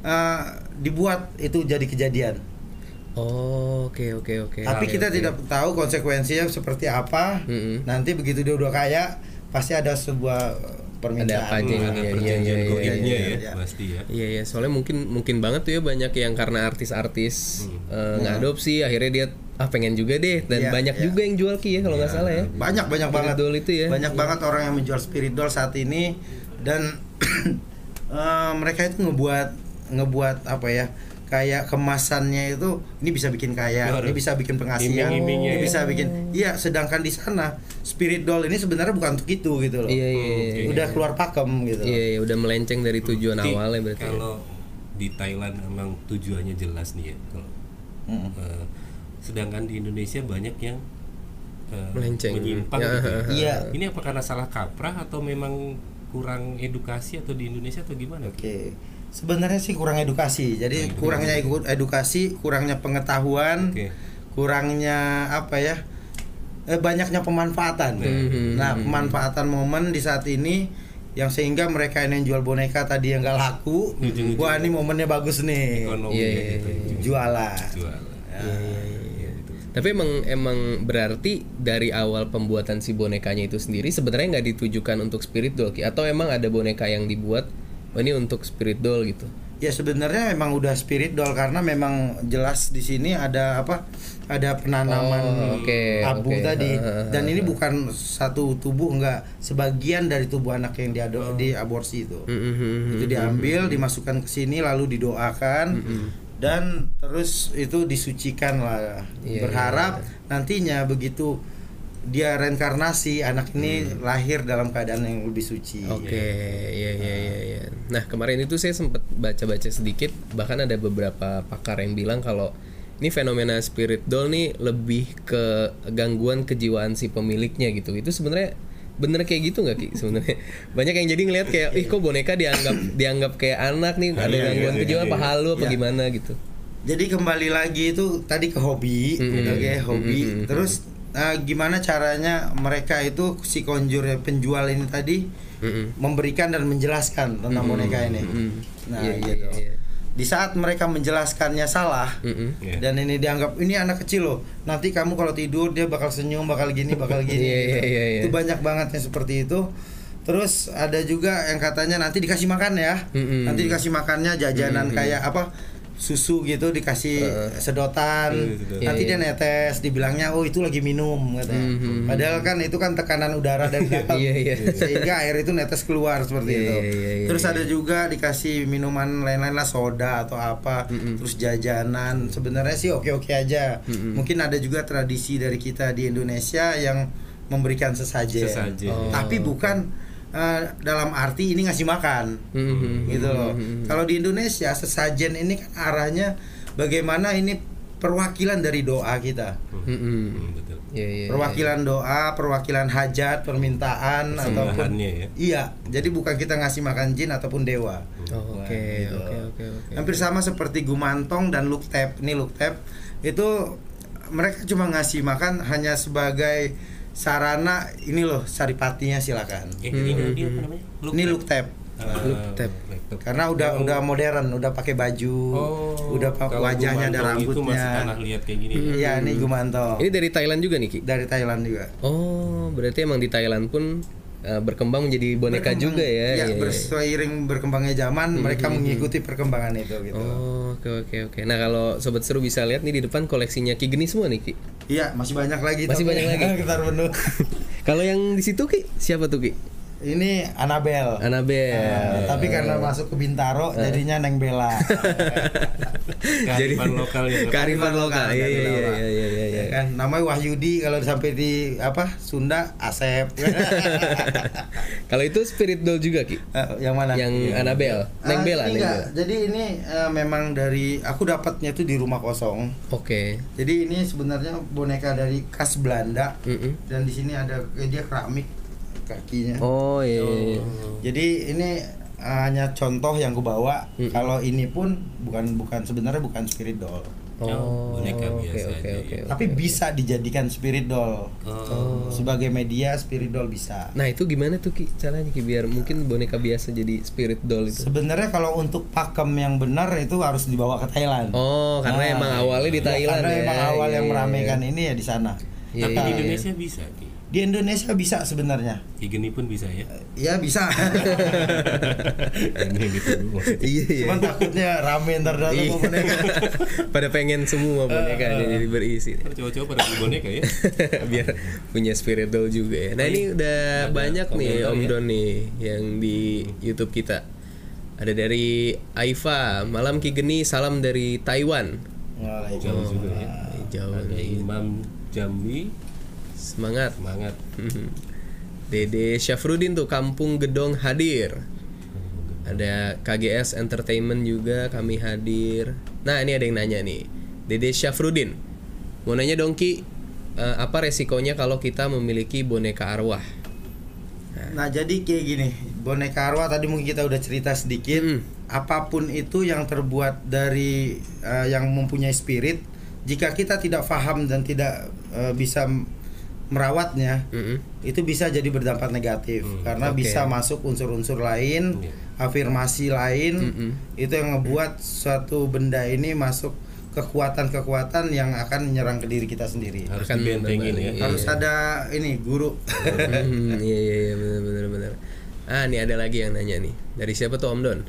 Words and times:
eh, 0.00 0.42
dibuat 0.76 1.32
itu 1.36 1.60
jadi 1.62 1.84
kejadian. 1.84 2.36
Oh, 3.10 3.90
oke 3.90 4.22
oke 4.22 4.34
oke. 4.46 4.60
Tapi 4.62 4.84
Oke, 4.86 4.92
kita 4.94 5.10
oke. 5.10 5.16
tidak 5.18 5.34
tahu 5.44 5.74
konsekuensinya 5.74 6.46
seperti 6.46 6.86
apa. 6.86 7.42
Mm-mm. 7.44 7.82
Nanti 7.82 8.14
begitu 8.14 8.40
dia 8.40 8.54
udah 8.54 8.70
kaya, 8.70 9.18
pasti 9.50 9.74
ada 9.74 9.92
sebuah 9.92 10.54
permintaan. 11.00 11.32
Ada 11.32 11.36
apa 11.42 11.54
aja 11.58 11.72
yang- 11.72 11.80
Iya, 11.90 11.96
iya, 11.98 12.12
perjanjian 12.12 12.40
iya, 12.56 12.68
goibnya 12.68 12.92
iya, 13.02 13.18
ya, 13.18 13.28
iya. 13.34 13.52
pasti 13.56 13.84
ya. 13.90 14.02
Iya 14.06 14.26
ya, 14.30 14.42
soalnya 14.44 14.68
mungkin 14.70 14.96
mungkin 15.08 15.36
banget 15.40 15.60
tuh 15.64 15.72
ya 15.72 15.80
banyak 15.80 16.12
yang 16.14 16.34
karena 16.34 16.58
artis-artis 16.64 17.36
Hmm. 17.64 17.90
eh, 17.90 18.16
ngadopsi 18.22 18.74
akhirnya 18.80 19.10
dia 19.10 19.26
ah 19.56 19.68
pengen 19.68 19.92
juga 19.92 20.16
deh 20.16 20.40
dan 20.42 20.60
Iya, 20.62 20.70
banyak 20.70 20.94
iya. 20.94 21.04
juga 21.04 21.20
yang 21.20 21.36
jual 21.36 21.56
ki 21.56 21.70
ya 21.70 21.80
kalau 21.82 21.96
nggak 21.96 22.08
salah 22.10 22.32
ya. 22.32 22.44
Banyak 22.46 22.86
banyak 22.86 23.08
Spirit 23.08 23.16
banget 23.18 23.34
doll 23.36 23.54
itu 23.54 23.72
ya. 23.74 23.86
Banyak 23.88 24.12
banget 24.14 24.38
orang 24.40 24.62
yang 24.62 24.74
menjual 24.74 24.96
spirit 24.98 25.32
doll 25.32 25.48
saat 25.48 25.72
ini 25.74 26.16
dan 26.60 26.80
eh, 28.10 28.52
mereka 28.54 28.80
itu 28.84 29.00
ngebuat 29.02 29.48
ngebuat 29.90 30.36
apa 30.46 30.68
ya 30.68 30.86
kayak 31.30 31.64
kemasannya 31.64 32.58
itu 32.58 32.70
ini 32.98 33.10
bisa 33.10 33.30
bikin 33.30 33.54
kaya, 33.54 33.86
Waduh. 33.88 34.02
ini 34.02 34.12
bisa 34.12 34.34
bikin 34.34 34.58
pengasihan, 34.58 35.08
Iming-iming 35.08 35.40
ya. 35.40 35.50
ini 35.52 35.58
bisa 35.62 35.78
bikin 35.84 36.06
iya 36.32 36.50
sedangkan 36.54 37.00
di 37.00 37.08
sana 37.08 37.54
spirit 37.80 38.22
doll 38.22 38.42
ini 38.42 38.54
sebenarnya 38.54 38.90
bukan 38.90 39.14
untuk 39.14 39.30
itu 39.30 39.52
gitu 39.60 39.78
loh. 39.80 39.88
Iya 39.88 40.08
iya 40.10 40.26
iya. 40.58 40.66
Udah 40.66 40.86
keluar 40.90 41.14
pakem 41.14 41.46
gitu. 41.64 41.82
Iya 41.82 42.02
iya 42.08 42.18
udah 42.18 42.36
melenceng 42.36 42.82
dari 42.82 42.98
tujuan 43.00 43.38
awalnya 43.38 43.80
berarti. 43.80 44.02
ya. 44.02 44.10
Kalau 44.10 44.34
di 44.92 45.08
Thailand 45.10 45.54
memang 45.62 45.88
tujuannya 46.04 46.54
jelas 46.54 46.92
nih 46.92 47.14
ya. 47.14 47.16
Kalau 47.30 47.48
Mm. 48.04 48.26
eh, 48.34 48.64
sedangkan 49.20 49.64
di 49.64 49.78
Indonesia 49.78 50.18
banyak 50.20 50.56
yang 50.58 50.82
eh, 51.70 51.90
Melenceng. 51.94 52.34
menyimpang 52.34 52.80
Ya, 52.80 52.90
gitu 52.90 53.06
ya. 53.06 53.22
Iya. 53.30 53.54
Ini 53.70 53.84
apa 53.86 54.00
karena 54.02 54.18
salah 54.18 54.50
kaprah 54.50 54.98
atau 54.98 55.22
memang 55.22 55.78
kurang 56.10 56.58
edukasi 56.58 57.16
atau 57.16 57.30
di 57.30 57.46
Indonesia 57.46 57.80
atau 57.80 57.94
gimana? 57.94 58.26
Oke. 58.26 58.74
Sebenarnya 59.10 59.58
sih 59.58 59.74
kurang 59.74 59.98
edukasi. 59.98 60.54
Jadi 60.54 60.94
kurangnya 60.94 61.34
edu- 61.34 61.66
edukasi, 61.66 62.38
kurangnya 62.38 62.78
pengetahuan, 62.78 63.74
Oke. 63.74 63.90
kurangnya 64.38 65.26
apa 65.34 65.58
ya? 65.58 65.76
Eh, 66.70 66.78
banyaknya 66.78 67.20
pemanfaatan. 67.20 67.98
Mhm. 67.98 68.54
Nah, 68.54 68.78
pemanfaatan 68.78 69.50
momen 69.50 69.90
di 69.90 69.98
saat 69.98 70.22
ini 70.30 70.70
yang 71.18 71.26
sehingga 71.26 71.66
mereka 71.66 72.06
yang 72.06 72.22
jual 72.22 72.38
boneka 72.46 72.86
tadi 72.86 73.10
yang 73.10 73.26
gak 73.26 73.34
laku, 73.34 73.98
Ujung-ujung. 73.98 74.38
wah 74.38 74.54
ini 74.54 74.70
momennya 74.70 75.10
bagus 75.10 75.42
nih, 75.42 75.90
Ekonomi 75.90 76.14
ya 76.14 76.22
iya, 76.22 76.42
gitu. 76.54 76.68
iya. 76.70 76.96
jualan. 77.02 77.58
Jualan. 77.74 78.02
Iya, 78.30 78.54
iya, 78.86 79.00
iya. 79.18 79.30
Tapi 79.74 79.86
emang 79.90 80.10
emang 80.30 80.58
berarti 80.86 81.42
dari 81.58 81.90
awal 81.90 82.30
pembuatan 82.30 82.78
si 82.78 82.94
bonekanya 82.94 83.50
itu 83.50 83.58
sendiri 83.58 83.90
sebenarnya 83.90 84.38
nggak 84.38 84.46
ditujukan 84.54 84.98
untuk 85.02 85.22
spirit 85.22 85.58
doll 85.58 85.74
Ki? 85.74 85.82
atau 85.82 86.06
emang 86.06 86.30
ada 86.30 86.46
boneka 86.46 86.86
yang 86.86 87.06
dibuat 87.06 87.50
ini 87.96 88.14
untuk 88.14 88.46
spirit 88.46 88.78
doll 88.78 89.02
gitu. 89.06 89.26
Ya 89.60 89.68
sebenarnya 89.68 90.32
memang 90.32 90.56
udah 90.56 90.72
spirit 90.72 91.12
doll 91.12 91.36
karena 91.36 91.60
memang 91.60 92.16
jelas 92.24 92.72
di 92.72 92.80
sini 92.80 93.12
ada 93.12 93.60
apa? 93.60 93.84
Ada 94.24 94.56
penanaman 94.56 95.20
Oh, 95.20 95.60
oke, 95.60 96.00
abu 96.00 96.32
oke. 96.32 96.40
tadi. 96.40 96.78
Dan 97.12 97.28
ini 97.28 97.44
bukan 97.44 97.92
satu 97.92 98.56
tubuh 98.56 98.94
enggak, 98.94 99.26
sebagian 99.36 100.08
dari 100.08 100.30
tubuh 100.30 100.56
anak 100.56 100.80
yang 100.80 100.96
diado 100.96 101.36
diaborsi 101.36 102.08
itu. 102.08 102.24
Mhm. 102.24 102.96
Itu 102.96 103.04
diambil, 103.04 103.68
dimasukkan 103.68 104.24
ke 104.24 104.28
sini 104.30 104.62
lalu 104.64 104.96
didoakan 104.96 105.66
dan 106.40 106.88
terus 106.96 107.52
itu 107.52 107.84
disucikan 107.84 108.64
lah. 108.64 109.04
Iya, 109.20 109.44
Berharap 109.44 110.00
nantinya 110.32 110.88
begitu 110.88 111.36
dia 112.00 112.32
reinkarnasi 112.34 113.20
anak 113.20 113.52
ini 113.52 113.84
lahir 114.00 114.40
dalam 114.42 114.72
keadaan 114.72 115.04
yang 115.04 115.20
lebih 115.24 115.44
suci. 115.44 115.84
Oke, 115.84 116.16
iya 116.70 116.92
iya 116.92 117.14
iya 117.16 117.38
iya. 117.44 117.62
Nah, 117.88 118.06
kemarin 118.06 118.40
itu 118.40 118.56
saya 118.56 118.72
sempat 118.72 119.04
baca-baca 119.10 119.68
sedikit, 119.68 120.08
bahkan 120.32 120.58
ada 120.58 120.72
beberapa 120.74 121.44
pakar 121.44 121.78
yang 121.78 121.92
bilang 121.92 122.20
kalau 122.20 122.56
ini 122.96 123.08
fenomena 123.08 123.60
spirit 123.60 124.00
doll 124.04 124.28
nih 124.28 124.56
lebih 124.56 125.12
ke 125.22 125.44
gangguan 125.90 126.44
kejiwaan 126.44 126.94
si 126.94 127.08
pemiliknya 127.08 127.68
gitu. 127.70 127.92
Itu 127.92 128.08
sebenarnya 128.10 128.56
bener 128.96 129.24
kayak 129.24 129.42
gitu 129.48 129.64
nggak 129.64 129.76
ki 129.76 129.88
sebenarnya 129.96 130.36
banyak 130.76 130.92
yang 130.92 131.08
jadi 131.08 131.22
ngelihat 131.24 131.48
kayak 131.48 131.70
ih 131.72 131.88
kok 131.88 132.04
boneka 132.04 132.36
dianggap 132.36 132.76
dianggap 133.00 133.32
kayak 133.40 133.72
anak 133.72 133.96
nih 133.96 134.12
ada 134.12 134.28
Iya, 134.28 134.44
gangguan 134.44 134.74
iya, 134.76 134.80
kejiwaan 134.84 135.06
iya, 135.08 135.12
apa 135.16 135.18
halu 135.24 135.48
apa 135.56 135.64
Iya. 135.64 135.72
gimana 135.72 136.02
gitu 136.12 136.32
Jadi 136.80 137.04
kembali 137.08 137.48
lagi 137.48 137.84
itu 137.92 138.24
tadi 138.24 138.48
ke 138.48 138.56
hobi, 138.56 139.16
Mm-mm. 139.16 139.52
oke 139.52 139.72
hobi. 139.84 140.20
Mm-mm. 140.24 140.44
Terus 140.48 140.80
eh, 141.12 141.34
gimana 141.42 141.78
caranya 141.78 142.54
mereka 142.54 143.00
itu 143.00 143.38
si 143.42 143.62
konjur 143.62 144.02
penjual 144.20 144.66
ini 144.66 144.86
tadi 144.86 145.26
Mm-mm. 145.60 146.00
memberikan 146.00 146.48
dan 146.48 146.64
menjelaskan 146.64 147.40
tentang 147.40 147.64
boneka 147.64 148.00
ini. 148.06 148.22
Mm-mm. 148.22 148.50
Nah, 148.88 149.00
Iya, 149.02 149.14
iya, 149.18 149.34
gitu. 149.36 149.48
iya. 149.54 149.72
Di 150.10 150.26
saat 150.26 150.58
mereka 150.58 150.90
menjelaskannya 150.90 151.64
salah 151.64 152.10
Mm-mm. 152.20 152.58
Iya. 152.58 152.82
dan 152.82 152.98
ini 152.98 153.16
dianggap 153.16 153.56
ini 153.58 153.76
anak 153.76 154.02
kecil 154.02 154.22
loh. 154.24 154.38
Nanti 154.64 154.90
kamu 154.90 155.14
kalau 155.14 155.30
tidur 155.30 155.70
dia 155.70 155.86
bakal 155.86 156.08
senyum, 156.08 156.48
bakal 156.48 156.72
gini, 156.72 156.96
bakal 156.96 157.20
gini. 157.22 157.44
Iya, 157.46 157.58
gitu. 157.60 157.76
iya, 157.76 157.82
iya, 157.84 158.04
iya. 158.08 158.20
Itu 158.24 158.28
banyak 158.30 158.58
banget 158.60 158.88
yang 158.96 159.04
seperti 159.04 159.34
itu. 159.44 159.70
Terus 160.20 160.68
ada 160.68 161.00
juga 161.00 161.48
yang 161.48 161.56
katanya 161.58 161.96
nanti 161.96 162.20
dikasih 162.20 162.44
makan 162.46 162.76
ya. 162.76 163.08
Mm-mm. 163.12 163.48
Nanti 163.48 163.66
dikasih 163.66 163.90
makannya 163.90 164.36
jajanan 164.36 164.92
kayak 164.92 165.24
apa? 165.24 165.50
Susu 166.00 166.40
gitu 166.42 166.72
dikasih 166.72 167.28
sedotan 167.60 168.32
Iya, 168.32 168.88
nanti 168.88 169.04
iya. 169.04 169.08
dia 169.10 169.18
netes 169.20 169.78
dibilangnya 169.78 170.32
oh 170.32 170.42
itu 170.42 170.58
lagi 170.58 170.80
minum 170.80 171.36
katanya 171.36 171.76
Mhm. 171.76 172.08
padahal 172.08 172.38
kan 172.40 172.56
itu 172.58 172.72
kan 172.74 172.96
tekanan 172.96 173.36
udara 173.36 173.68
dari 173.68 173.84
dalam 173.84 174.16
Iya, 174.16 174.32
iya. 174.34 174.54
sehingga 174.72 175.20
air 175.20 175.36
itu 175.36 175.52
netes 175.52 175.84
keluar 175.84 176.24
seperti 176.24 176.50
Iya, 176.50 176.58
itu 176.58 176.72
iya, 176.72 176.80
iya, 176.80 177.12
iya, 177.14 177.26
terus 177.28 177.44
iya. 177.44 177.52
ada 177.52 177.62
juga 177.62 178.08
dikasih 178.08 178.64
minuman 178.64 179.20
lain-lain 179.20 179.52
lah 179.52 179.68
soda 179.68 180.24
atau 180.24 180.34
apa 180.34 180.88
terus 180.88 181.36
jajanan 181.36 182.26
sebenarnya 182.28 182.74
sih 182.74 182.90
oke-oke 182.90 183.30
aja 183.30 183.84
mungkin 183.86 184.40
ada 184.40 184.56
juga 184.56 184.82
tradisi 184.82 185.36
dari 185.36 185.56
kita 185.56 185.92
di 185.92 186.08
Indonesia 186.08 186.72
yang 186.74 187.12
memberikan 187.46 187.92
sesajen, 187.92 188.46
Sesajen. 188.46 188.88
Oh. 188.88 189.10
tapi 189.10 189.36
bukan 189.36 189.90
eh, 190.30 190.62
dalam 190.78 191.10
arti 191.10 191.52
ini 191.52 191.64
ngasih 191.64 191.84
makan 191.84 192.38
Mhm. 192.50 193.08
gitu 193.08 193.28
loh. 193.28 193.52
Kalau 193.84 194.04
di 194.04 194.16
Indonesia 194.16 194.70
sesajen 194.70 195.34
ini 195.34 195.56
kan 195.56 195.70
arahnya 195.76 196.38
bagaimana 196.74 197.32
ini 197.32 197.58
perwakilan 197.96 198.58
dari 198.58 198.80
doa 198.80 199.12
kita. 199.18 199.60
Mm-mm. 199.76 200.00
Hmm, 200.32 200.50
betul. 200.54 200.78
Iya, 200.90 201.04
iya, 201.04 201.06
iya. 201.20 201.28
Perwakilan 201.28 201.80
doa, 201.82 202.32
perwakilan 202.32 202.88
hajat, 202.88 203.44
permintaan 203.44 204.34
ataupun 204.34 204.96
ya. 204.96 205.28
Iya, 205.30 205.62
jadi 205.84 206.08
bukan 206.08 206.34
kita 206.34 206.56
ngasih 206.56 206.80
makan 206.80 207.12
jin 207.12 207.28
ataupun 207.28 207.62
dewa. 207.62 208.00
Oh, 208.30 208.58
Oke, 208.58 209.04
Gitu. 209.04 209.14
oke, 209.14 209.36
oke, 209.46 209.64
oke. 209.68 209.92
Hampir 209.92 210.16
sama 210.16 210.40
seperti 210.40 210.82
gumantong 210.82 211.50
dan 211.50 211.68
luktep. 211.68 212.16
Ini 212.18 212.32
luktep 212.34 212.80
itu 213.20 213.76
mereka 214.30 214.64
cuma 214.64 214.88
ngasih 214.88 215.20
makan 215.20 215.60
hanya 215.60 215.92
sebagai 215.94 216.72
sarana 217.12 217.76
ini 218.00 218.22
loh 218.22 218.42
saripatinya 218.42 219.18
silakan. 219.18 219.68
Eh, 219.80 219.90
ini 219.90 220.12
dia 220.32 220.46
apa 220.46 220.60
namanya? 220.62 220.84
Ini 221.02 221.24
luktep. 221.26 221.66
Ah, 222.00 222.16
Luktep. 222.16 222.72
luktep. 222.88 223.18
Karena 223.20 223.52
udah 223.52 223.76
udah 223.76 223.98
modern, 224.00 224.48
udah 224.50 224.72
pakai 224.72 224.96
baju, 224.96 225.36
Oh, 225.52 226.16
udah 226.16 226.32
wajahnya 226.32 227.12
ada 227.12 227.20
Gumantong 227.36 227.52
Itu 227.52 227.60
masih 227.60 227.76
tanah 227.92 228.14
rambutnya. 228.16 228.38
kayak 228.40 228.58
gini. 228.58 228.72
Iya, 228.96 229.10
ini 229.20 229.32
Gumantong. 229.36 229.96
Ini 230.00 230.08
dari 230.08 230.28
Thailand 230.30 230.60
juga 230.60 230.76
nih 230.80 230.88
Ki? 230.88 230.98
dari 231.02 231.24
Thailand 231.26 231.60
juga. 231.60 231.84
Oh, 232.00 232.72
berarti 232.72 233.04
emang 233.04 233.20
di 233.20 233.28
Thailand 233.28 233.68
pun 233.68 234.00
uh, 234.42 234.60
berkembang 234.60 235.06
menjadi 235.06 235.34
boneka 235.34 235.70
Berkembang. 235.70 235.82
juga 235.82 236.02
ya? 236.02 236.12
Iya, 236.12 236.28
Iya, 236.30 236.44
iya. 236.46 236.56
berseiring 236.56 237.32
berkembangnya 237.44 237.94
zaman, 237.94 238.28
mereka 238.36 238.66
mengikuti 238.68 239.18
perkembangan 239.18 239.72
itu 239.76 239.96
gitu. 240.02 240.16
Oh, 240.16 240.74
oke 240.74 240.88
oke 241.04 241.16
oke. 241.28 241.40
Nah 241.42 241.56
kalau 241.56 241.86
sobat 241.96 242.22
seru 242.22 242.38
bisa 242.38 242.62
lihat 242.62 242.80
nih 242.80 242.98
di 242.98 243.02
depan 243.04 243.24
koleksinya 243.24 243.74
Ki 243.74 243.86
Geni 243.86 244.04
semua 244.04 244.26
nih 244.26 244.40
Ki. 244.40 244.52
Iya, 244.88 245.12
masih 245.14 245.34
banyak 245.34 245.60
lagi. 245.60 245.82
Masih 245.86 246.02
tapi 246.02 246.10
banyak 246.10 246.24
lagi? 246.26 246.44
Kita 246.60 246.74
penuh. 246.80 247.10
Kalau 247.82 248.02
yang 248.02 248.20
di 248.32 248.42
situ 248.42 248.62
Ki 248.64 248.84
siapa 248.94 249.26
tuh 249.26 249.40
Ki? 249.40 249.52
Ini 250.00 250.56
Anabel. 250.56 251.20
Anabel. 251.20 251.76
Nah, 251.76 252.24
tapi 252.24 252.48
karena 252.48 252.80
masuk 252.80 253.12
ke 253.12 253.16
Bintaro 253.20 253.76
jadinya 253.76 254.16
Neng 254.16 254.40
Bella. 254.40 254.72
Kearifan 256.20 256.96
lokal 256.96 257.24
ya. 257.28 257.48
kearifan 257.48 257.92
lokal. 257.96 258.28
Iya 258.32 258.46
iya 258.48 258.60
iya 258.60 258.80
iya 258.80 259.08
iya. 259.08 259.26
iya. 259.28 259.44
Ya 259.60 259.64
kan 259.72 259.86
namanya 259.96 260.24
Wahyudi 260.32 260.80
kalau 260.80 261.00
sampai 261.00 261.32
di 261.32 261.52
apa 261.76 262.16
Sunda 262.16 262.72
Asep. 262.76 263.28
Kalau 265.10 265.24
itu 265.26 265.42
spirit 265.42 265.82
doll 265.82 265.98
juga 265.98 266.22
Ki? 266.22 266.38
Eh, 266.38 266.68
yang 266.80 266.94
mana? 266.94 267.18
Yang 267.18 267.50
Anabel, 267.56 268.06
Neng 268.22 268.40
Ah, 268.40 268.44
Bella, 268.46 268.64
Neng. 268.70 268.78
Bella. 268.78 268.94
Jadi 269.10 269.34
ini 269.50 269.64
eh, 269.82 270.08
memang 270.10 270.54
dari 270.54 271.02
aku 271.02 271.26
dapatnya 271.26 271.74
itu 271.74 271.82
di 271.82 271.98
rumah 271.98 272.22
kosong. 272.22 272.70
Oke. 272.94 273.36
Jadi 273.58 273.90
ini 273.90 274.06
sebenarnya 274.06 274.54
boneka 274.70 275.18
dari 275.18 275.42
khas 275.50 275.82
Belanda 275.82 276.38
Mm-mm. 276.46 276.86
dan 276.86 277.02
di 277.02 277.12
sini 277.12 277.32
ada 277.34 277.58
eh, 277.74 277.88
dia 277.90 278.06
keramik 278.06 278.46
kakinya. 279.10 279.56
Oh 279.58 279.98
iya. 280.00 280.22
iya, 280.22 280.38
iya. 280.54 280.62
Jadi 281.02 281.26
ini 281.50 281.70
eh, 282.16 282.38
hanya 282.40 282.70
contoh 282.70 283.14
yang 283.14 283.32
ku 283.32 283.40
bawa. 283.40 283.90
Mm-mm. 283.94 284.08
Kalau 284.08 284.38
ini 284.38 284.64
pun 284.66 284.94
bukan 285.20 285.56
bukan 285.56 285.82
sebenarnya 285.82 286.20
bukan 286.20 286.46
spirit 286.46 286.78
doll, 286.78 287.02
Oh, 287.40 287.96
boneka 287.96 288.28
oke 288.28 288.44
biasa 288.44 288.68
oke 288.68 288.84
aja, 288.84 289.00
oke. 289.00 289.16
ya. 289.16 289.24
tapi 289.24 289.44
bisa 289.48 289.88
dijadikan 289.90 290.46
spirit 290.46 290.84
doll. 290.84 291.32
Oh. 291.42 292.04
Sebagai 292.06 292.46
media 292.48 292.92
spirit 292.94 293.32
doll 293.32 293.48
bisa. 293.48 293.88
Nah 293.90 294.04
itu 294.04 294.28
gimana 294.28 294.56
tuh 294.56 294.70
Ki 294.70 294.84
caranya 294.92 295.24
Ki 295.26 295.40
biar 295.40 295.64
mungkin 295.64 296.04
boneka 296.04 296.36
biasa 296.36 296.68
jadi 296.70 297.00
spirit 297.00 297.40
doll 297.42 297.64
itu? 297.64 297.80
Sebenarnya 297.80 298.28
kalau 298.28 298.54
untuk 298.54 298.92
pakem 298.92 299.32
yang 299.34 299.56
benar 299.56 299.88
itu 299.96 300.20
harus 300.20 300.44
dibawa 300.44 300.76
ke 300.78 300.92
Thailand. 300.92 301.32
Oh 301.32 301.80
karena 301.80 301.96
Nah, 302.02 302.14
emang 302.14 302.32
awalnya 302.38 302.70
di 302.70 302.76
Ya, 302.78 302.86
Thailand 302.86 303.18
karena 303.18 303.32
ya. 303.32 303.40
emang 303.42 303.58
awal 303.66 303.88
Iya, 303.88 303.94
yang 303.94 304.04
iya, 304.04 304.12
meramaikan 304.12 304.58
iya. 304.60 304.68
ini 304.68 304.82
ya 304.82 304.94
di 304.94 305.04
sana. 305.06 305.32
Iya, 305.72 305.84
Tapi 305.86 305.96
iya, 305.96 306.04
di 306.04 306.04
iya. 306.04 306.16
Indonesia 306.20 306.52
bisa, 306.52 306.82
Ki. 306.92 307.08
Di 307.30 307.46
Indonesia 307.46 307.94
bisa 307.94 308.26
sebenarnya. 308.26 308.82
Ki 308.98 309.06
Geni 309.06 309.30
pun 309.30 309.46
bisa 309.46 309.70
ya. 309.70 309.86
Ya 310.18 310.34
bisa. 310.36 310.66
Ini 312.58 312.84
gitu. 312.90 313.10
Iya 313.62 313.82
iya. 313.86 314.04
Cuman 314.06 314.18
takutnya 314.18 314.68
rame 314.82 315.12
ntar 315.22 315.38
datang 315.38 315.54
Iya. 315.54 315.70
mau 315.70 315.78
boneka. 315.78 316.14
Pada 316.94 317.08
pengen 317.08 317.46
semua 317.46 317.86
boneka 317.86 318.18
jadi 318.34 318.66
berisi. 318.66 319.14
Cowok-cowok 319.14 319.66
pada 319.68 319.80
beli 319.86 319.96
boneka 320.02 320.28
ya. 320.28 320.42
biar 321.10 321.26
punya 321.70 321.92
spirit 321.94 322.34
doll 322.34 322.50
juga 322.50 322.76
ya. 322.76 322.92
Nah 322.98 323.06
ini 323.06 323.30
udah 323.30 323.60
Ada 323.86 323.94
banyak 323.94 324.28
nih 324.34 324.52
Om 324.66 324.80
ya. 324.82 324.88
Don 324.90 325.04
nih 325.06 325.30
yang 325.62 325.82
di 326.02 326.18
YouTube 326.58 326.90
kita. 326.90 327.22
Ada 327.94 328.10
dari 328.10 328.74
Aifa, 328.96 329.68
malam 329.68 330.00
Ki 330.00 330.10
Geni, 330.10 330.42
salam 330.42 330.80
dari 330.80 331.20
Taiwan. 331.20 331.78
Jauh 332.58 332.84
juga 332.90 333.12
ya. 333.14 333.28
Jauh 333.70 333.94
Ada. 333.94 334.18
Imam 334.18 334.82
Jambi, 335.12 335.68
Semangat. 336.40 336.96
semangat. 336.96 337.36
Dede 338.72 339.20
Syafrudin 339.20 339.76
tuh 339.76 339.84
Kampung 339.84 340.40
Gedong 340.40 340.80
hadir. 340.80 341.44
Ada 342.48 342.96
KGS 343.04 343.60
Entertainment 343.60 344.24
juga 344.24 344.72
kami 344.72 344.96
hadir. 344.96 345.76
Nah 346.02 346.24
ini 346.24 346.32
ada 346.32 346.48
yang 346.48 346.56
nanya 346.56 346.80
nih, 346.80 347.04
Dede 347.44 347.76
Syafrudin. 347.76 348.32
Mau 349.04 349.12
nanya 349.12 349.36
dong 349.36 349.52
Ki, 349.52 349.84
eh, 350.40 350.56
apa 350.56 350.88
resikonya 350.88 351.36
kalau 351.36 351.60
kita 351.60 351.92
memiliki 351.92 352.40
boneka 352.40 352.88
arwah? 352.96 353.22
Nah 354.54 354.72
jadi 354.72 355.04
kayak 355.04 355.24
gini, 355.26 355.48
boneka 355.84 356.32
arwah 356.32 356.48
tadi 356.48 356.64
mungkin 356.64 356.88
kita 356.88 357.04
udah 357.04 357.20
cerita 357.20 357.52
sedikit. 357.52 358.00
Mm. 358.00 358.20
Apa 358.50 358.90
pun 358.90 359.12
itu 359.12 359.46
yang 359.46 359.66
terbuat 359.68 360.26
dari 360.26 360.98
eh, 361.22 361.46
yang 361.52 361.70
mempunyai 361.70 362.14
spirit, 362.14 362.62
jika 363.02 363.34
kita 363.34 363.58
tidak 363.58 363.86
paham 363.86 364.30
dan 364.30 364.46
tidak 364.46 364.90
eh, 365.10 365.34
bisa 365.34 365.66
merawatnya, 366.50 367.24
Mm-mm. 367.30 367.62
itu 367.80 368.02
bisa 368.02 368.26
jadi 368.26 368.46
berdampak 368.46 368.90
negatif 368.90 369.46
karena 369.62 369.90
oke. 369.90 369.96
bisa 369.96 370.26
masuk 370.26 370.60
unsur-unsur 370.62 371.16
lain, 371.16 371.78
Iya. 371.78 371.94
afirmasi 372.20 372.90
lain, 372.90 373.34
Mm-mm. 373.40 373.70
itu 373.94 374.10
yang 374.10 374.34
ngebuat 374.34 374.76
suatu 374.76 375.46
benda 375.46 375.86
ini 375.86 376.12
masuk 376.12 376.52
kekuatan-kekuatan 376.90 378.10
yang 378.10 378.34
akan 378.34 378.66
menyerang 378.66 378.98
ke 378.98 379.06
diri 379.06 379.24
kita 379.24 379.46
sendiri. 379.46 379.86
Harus 379.86 380.10
Akan 380.10 380.20
dibentengin 380.20 380.74
berbalik, 380.74 380.86
ya. 380.86 380.92
iya. 380.92 381.02
Harus 381.06 381.22
ada 381.24 381.54
ini 381.90 382.18
guru. 382.18 382.58
Hmm, 382.58 383.62
iya 383.62 383.78
iya 383.78 383.96
iya 384.04 384.14
benar 384.14 384.40
benar 384.42 384.64
benar. 384.68 384.92
Ah 385.46 385.66
nih 385.66 385.82
ada 385.82 385.94
lagi 385.94 386.18
yang 386.20 386.34
nanya 386.34 386.58
nih. 386.58 386.74
Dari 386.94 387.14
siapa 387.14 387.38
tuh 387.38 387.54
Om 387.54 387.60
Don? 387.62 387.80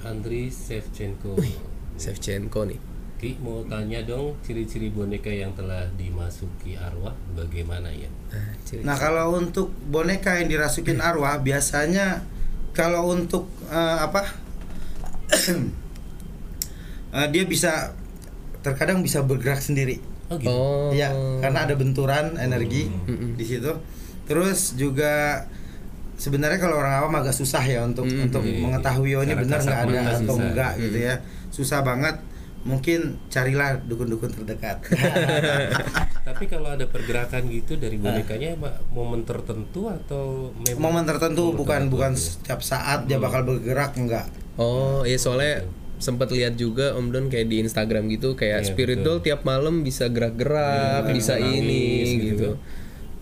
Andriy 0.00 0.52
Shevchenko. 0.52 1.40
Shevchenko 1.96 2.60
nih. 2.64 2.80
Ki 3.20 3.36
mau 3.36 3.60
tanya 3.68 4.00
dong 4.00 4.32
ciri-ciri 4.40 4.88
boneka 4.88 5.28
yang 5.28 5.52
telah 5.52 5.84
dimasuki 5.92 6.72
arwah 6.72 7.12
bagaimana 7.36 7.92
ya? 7.92 8.08
Ciri- 8.64 8.80
Nah 8.80 8.96
kalau 8.96 9.36
untuk 9.36 9.68
boneka 9.86 10.40
yang 10.40 10.48
dirasukin 10.48 11.04
arwah 11.04 11.36
biasanya 11.36 12.24
kalau 12.72 13.12
untuk 13.12 13.44
eh, 13.68 13.98
apa 14.00 14.24
eh, 17.12 17.28
dia 17.28 17.44
bisa 17.44 17.92
terkadang 18.64 19.04
bisa 19.04 19.20
bergerak 19.20 19.60
sendiri. 19.60 20.00
Oh 20.32 20.40
gitu. 20.40 20.48
Oh. 20.48 20.88
Ya 20.94 21.12
karena 21.44 21.68
ada 21.68 21.74
benturan 21.76 22.40
energi 22.40 22.88
Mm-mm. 22.88 23.36
di 23.36 23.44
situ. 23.44 23.72
Terus 24.24 24.78
juga 24.78 25.44
sebenarnya 26.16 26.56
kalau 26.56 26.78
orang 26.78 27.04
awam 27.04 27.20
agak 27.20 27.36
susah 27.36 27.60
ya 27.60 27.84
untuk 27.84 28.08
Mm, 28.08 28.32
untuk 28.32 28.42
mengetahui 28.44 29.12
oh 29.12 29.22
ini 29.24 29.34
benar 29.34 29.60
nggak 29.60 29.80
ada 29.84 30.00
atau 30.16 30.34
enggak 30.38 30.72
gitu 30.78 30.98
ya. 31.04 31.14
Susah 31.52 31.84
banget. 31.84 32.16
Mungkin 32.60 33.16
carilah 33.26 33.80
dukun-dukun 33.80 34.30
terdekat. 34.32 34.84
Tapi 36.28 36.44
kalau 36.44 36.76
ada 36.76 36.84
pergerakan 36.84 37.48
gitu 37.48 37.80
dari 37.80 37.96
bonekanya 37.96 38.52
emang 38.52 38.74
momen 38.92 39.24
tertentu 39.24 39.88
atau 39.88 40.52
memang 40.60 40.80
Momen 40.92 41.04
tertentu 41.08 41.42
Momen 41.48 41.56
bukan 41.56 41.80
tertentu 41.80 41.92
bukan 41.96 42.12
ya? 42.12 42.20
setiap 42.20 42.60
saat 42.60 43.08
dia 43.08 43.16
bakal 43.16 43.42
bergerak 43.42 43.96
enggak. 43.96 44.28
Oh, 44.60 45.02
iya 45.02 45.16
soalnya 45.16 45.64
sempat 45.96 46.32
lihat 46.32 46.56
juga 46.56 46.96
Om 46.96 47.12
Don 47.12 47.26
kayak 47.28 47.48
di 47.48 47.60
Instagram 47.60 48.08
gitu 48.08 48.32
kayak 48.32 48.64
Iya, 48.64 48.68
spirit 48.68 48.98
betul. 49.00 49.20
doll 49.20 49.24
tiap 49.24 49.40
malam 49.44 49.80
bisa 49.80 50.08
gerak-gerak, 50.08 51.08
Iya, 51.08 51.12
bisa 51.12 51.32
nangis 51.36 51.60
ini 51.60 51.84
gitu. 52.04 52.24
gitu. 52.28 52.48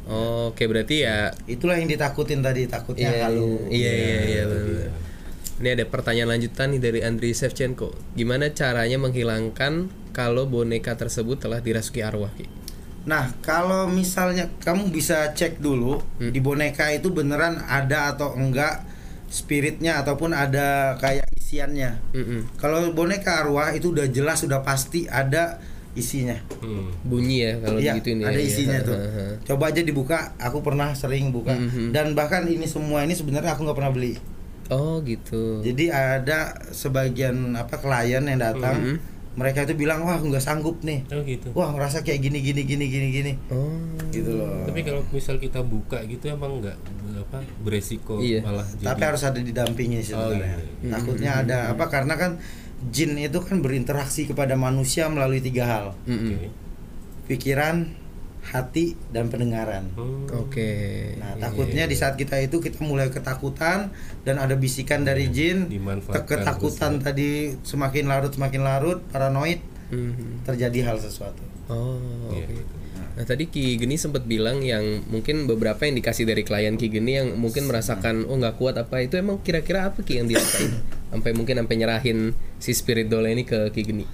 Oh, 0.09 0.51
Oke, 0.51 0.65
berarti 0.65 1.05
ya 1.05 1.31
Itulah 1.45 1.77
yang 1.77 1.87
ditakutin 1.87 2.41
tadi 2.41 2.65
takutnya 2.65 3.13
iya, 3.13 3.23
halu. 3.29 3.67
iya 3.69 3.93
iya 3.93 4.19
iya 4.25 4.43
benar. 4.47 4.91
Ini 5.59 5.75
ada 5.75 5.85
pertanyaan 5.85 6.31
lanjutan 6.33 6.71
nih 6.71 6.81
dari 6.81 7.01
Andriy 7.03 7.35
Shevchenko. 7.35 7.91
Gimana 8.15 8.55
caranya 8.55 8.95
menghilangkan 8.97 9.91
kalau 10.15 10.47
boneka 10.47 10.95
tersebut 10.95 11.39
telah 11.39 11.59
dirasuki 11.59 11.99
arwah, 11.99 12.31
Ki? 12.31 12.47
Nah, 13.05 13.33
kalau 13.41 13.89
misalnya 13.89 14.53
kamu 14.61 14.93
bisa 14.93 15.33
cek 15.33 15.59
dulu 15.59 15.99
Hmm. 16.21 16.31
di 16.31 16.39
boneka 16.39 16.93
itu 16.93 17.09
beneran 17.09 17.59
ada 17.59 18.13
atau 18.13 18.35
enggak 18.35 18.85
spiritnya 19.27 19.99
ataupun 19.99 20.31
ada 20.31 20.95
kayak 20.97 21.27
isiannya. 21.35 21.99
Mm-mm. 22.13 22.41
Kalau 22.55 22.93
boneka 22.93 23.43
arwah 23.43 23.73
itu 23.73 23.91
udah 23.91 24.07
jelas 24.09 24.45
udah 24.45 24.61
pasti 24.61 25.05
ada 25.05 25.59
isinya. 25.93 26.37
Hmm. 26.61 26.93
Bunyi 27.03 27.43
ya 27.43 27.53
kalau 27.59 27.81
Iya, 27.81 27.97
gitu 27.99 28.15
nih. 28.15 28.25
ada 28.25 28.39
isinya 28.39 28.79
tuh. 28.81 28.95
tuh. 28.95 29.35
Coba 29.45 29.73
aja 29.73 29.81
dibuka, 29.81 30.37
aku 30.39 30.63
pernah 30.63 30.93
sering 30.93 31.33
buka 31.33 31.57
Mhm. 31.57 31.91
dan 31.91 32.13
bahkan 32.13 32.45
ini 32.45 32.65
semua 32.65 33.03
ini 33.03 33.13
sebenarnya 33.13 33.53
aku 33.53 33.67
nggak 33.67 33.75
pernah 33.75 33.91
beli. 33.91 34.15
Oh, 34.69 35.01
gitu. 35.01 35.61
Jadi 35.61 35.89
ada 35.89 36.53
sebagian 36.71 37.55
apa 37.55 37.77
klien 37.77 38.21
yang 38.21 38.37
datang, 38.37 38.77
Mhm. 38.77 38.97
mereka 39.35 39.63
itu 39.63 39.75
bilang 39.75 40.03
wah 40.03 40.15
aku 40.15 40.29
nggak 40.29 40.43
sanggup 40.43 40.83
nih, 40.83 41.07
Oh 41.09 41.23
gitu. 41.23 41.49
wah 41.53 41.71
ngerasa 41.71 42.03
kayak 42.03 42.21
gini 42.21 42.39
gini 42.39 42.63
gini 42.63 42.85
gini 42.85 43.07
gini, 43.09 43.33
Oh. 43.49 43.71
gitu 44.09 44.35
loh. 44.35 44.67
Tapi 44.67 44.83
kalau 44.83 45.01
misal 45.09 45.39
kita 45.39 45.63
buka 45.63 46.03
gitu 46.05 46.27
emang 46.27 46.59
nggak 46.59 46.77
apa 47.19 47.39
beresiko 47.61 48.19
Iya. 48.19 48.43
malah 48.43 48.67
jadi 48.69 48.87
Tapi 48.89 49.03
harus 49.05 49.23
ada 49.23 49.39
didampingi 49.39 49.99
sebenarnya. 50.01 50.55
Oh, 50.55 50.65
iya. 50.83 50.91
Takutnya 50.91 51.31
ada 51.39 51.59
apa 51.71 51.85
karena 51.87 52.15
kan 52.15 52.31
jin 52.89 53.15
itu 53.15 53.39
kan 53.39 53.59
berinteraksi 53.59 54.25
kepada 54.25 54.55
manusia 54.55 55.07
melalui 55.07 55.39
tiga 55.39 55.65
hal: 55.67 55.87
Mm-mm. 56.05 56.35
Oke. 56.35 56.49
pikiran, 57.27 57.89
hati, 58.41 58.97
dan 59.09 59.29
pendengaran. 59.29 59.91
Hmm. 59.93 60.25
Oke. 60.39 60.71
Nah, 61.17 61.35
Iya, 61.35 61.43
takutnya 61.43 61.85
iya, 61.85 61.91
di 61.91 61.95
saat 61.95 62.15
kita 62.15 62.39
itu 62.39 62.59
kita 62.59 62.81
mulai 62.81 63.09
ketakutan 63.09 63.93
dan 64.23 64.37
ada 64.37 64.55
bisikan 64.55 65.03
dari 65.03 65.29
jin, 65.29 65.67
Dimanfaatkan 65.67 66.23
ke- 66.23 66.31
ketakutan 66.39 66.93
ya. 66.95 67.03
tadi 67.05 67.29
semakin 67.61 68.05
larut 68.07 68.31
semakin 68.31 68.63
larut, 68.63 68.99
paranoid, 69.07 69.61
Mhm. 69.89 70.45
terjadi 70.45 70.79
hal 70.85 70.97
sesuatu. 70.97 71.45
Oh, 71.67 72.01
Iya, 72.31 72.45
oke. 72.45 72.55
gitu. 72.55 72.75
Nah, 73.11 73.27
tadi 73.27 73.51
Ki 73.51 73.75
Geni 73.75 73.99
sempat 73.99 74.25
bilang 74.25 74.63
yang 74.63 75.03
mungkin 75.05 75.45
beberapa 75.45 75.83
yang 75.83 75.99
dikasih 75.99 76.23
dari 76.23 76.41
klien 76.41 76.79
Ki 76.79 76.87
Geni 76.87 77.19
yang 77.19 77.35
mungkin 77.35 77.67
merasakan 77.67 78.23
oh 78.25 78.39
nggak 78.39 78.55
kuat 78.55 78.79
apa 78.79 79.03
itu 79.03 79.19
emang 79.19 79.43
kira-kira 79.43 79.91
apa 79.91 80.01
Ki 80.01 80.17
yang 80.17 80.31
dirasain 80.31 80.71
sampai 81.11 81.35
mungkin 81.35 81.59
sampai 81.59 81.77
nyerahin 81.77 82.31
si 82.57 82.71
spirit 82.71 83.11
doll 83.11 83.27
ini 83.27 83.43
ke 83.43 83.69
Ki 83.69 83.83
Geni. 83.83 84.07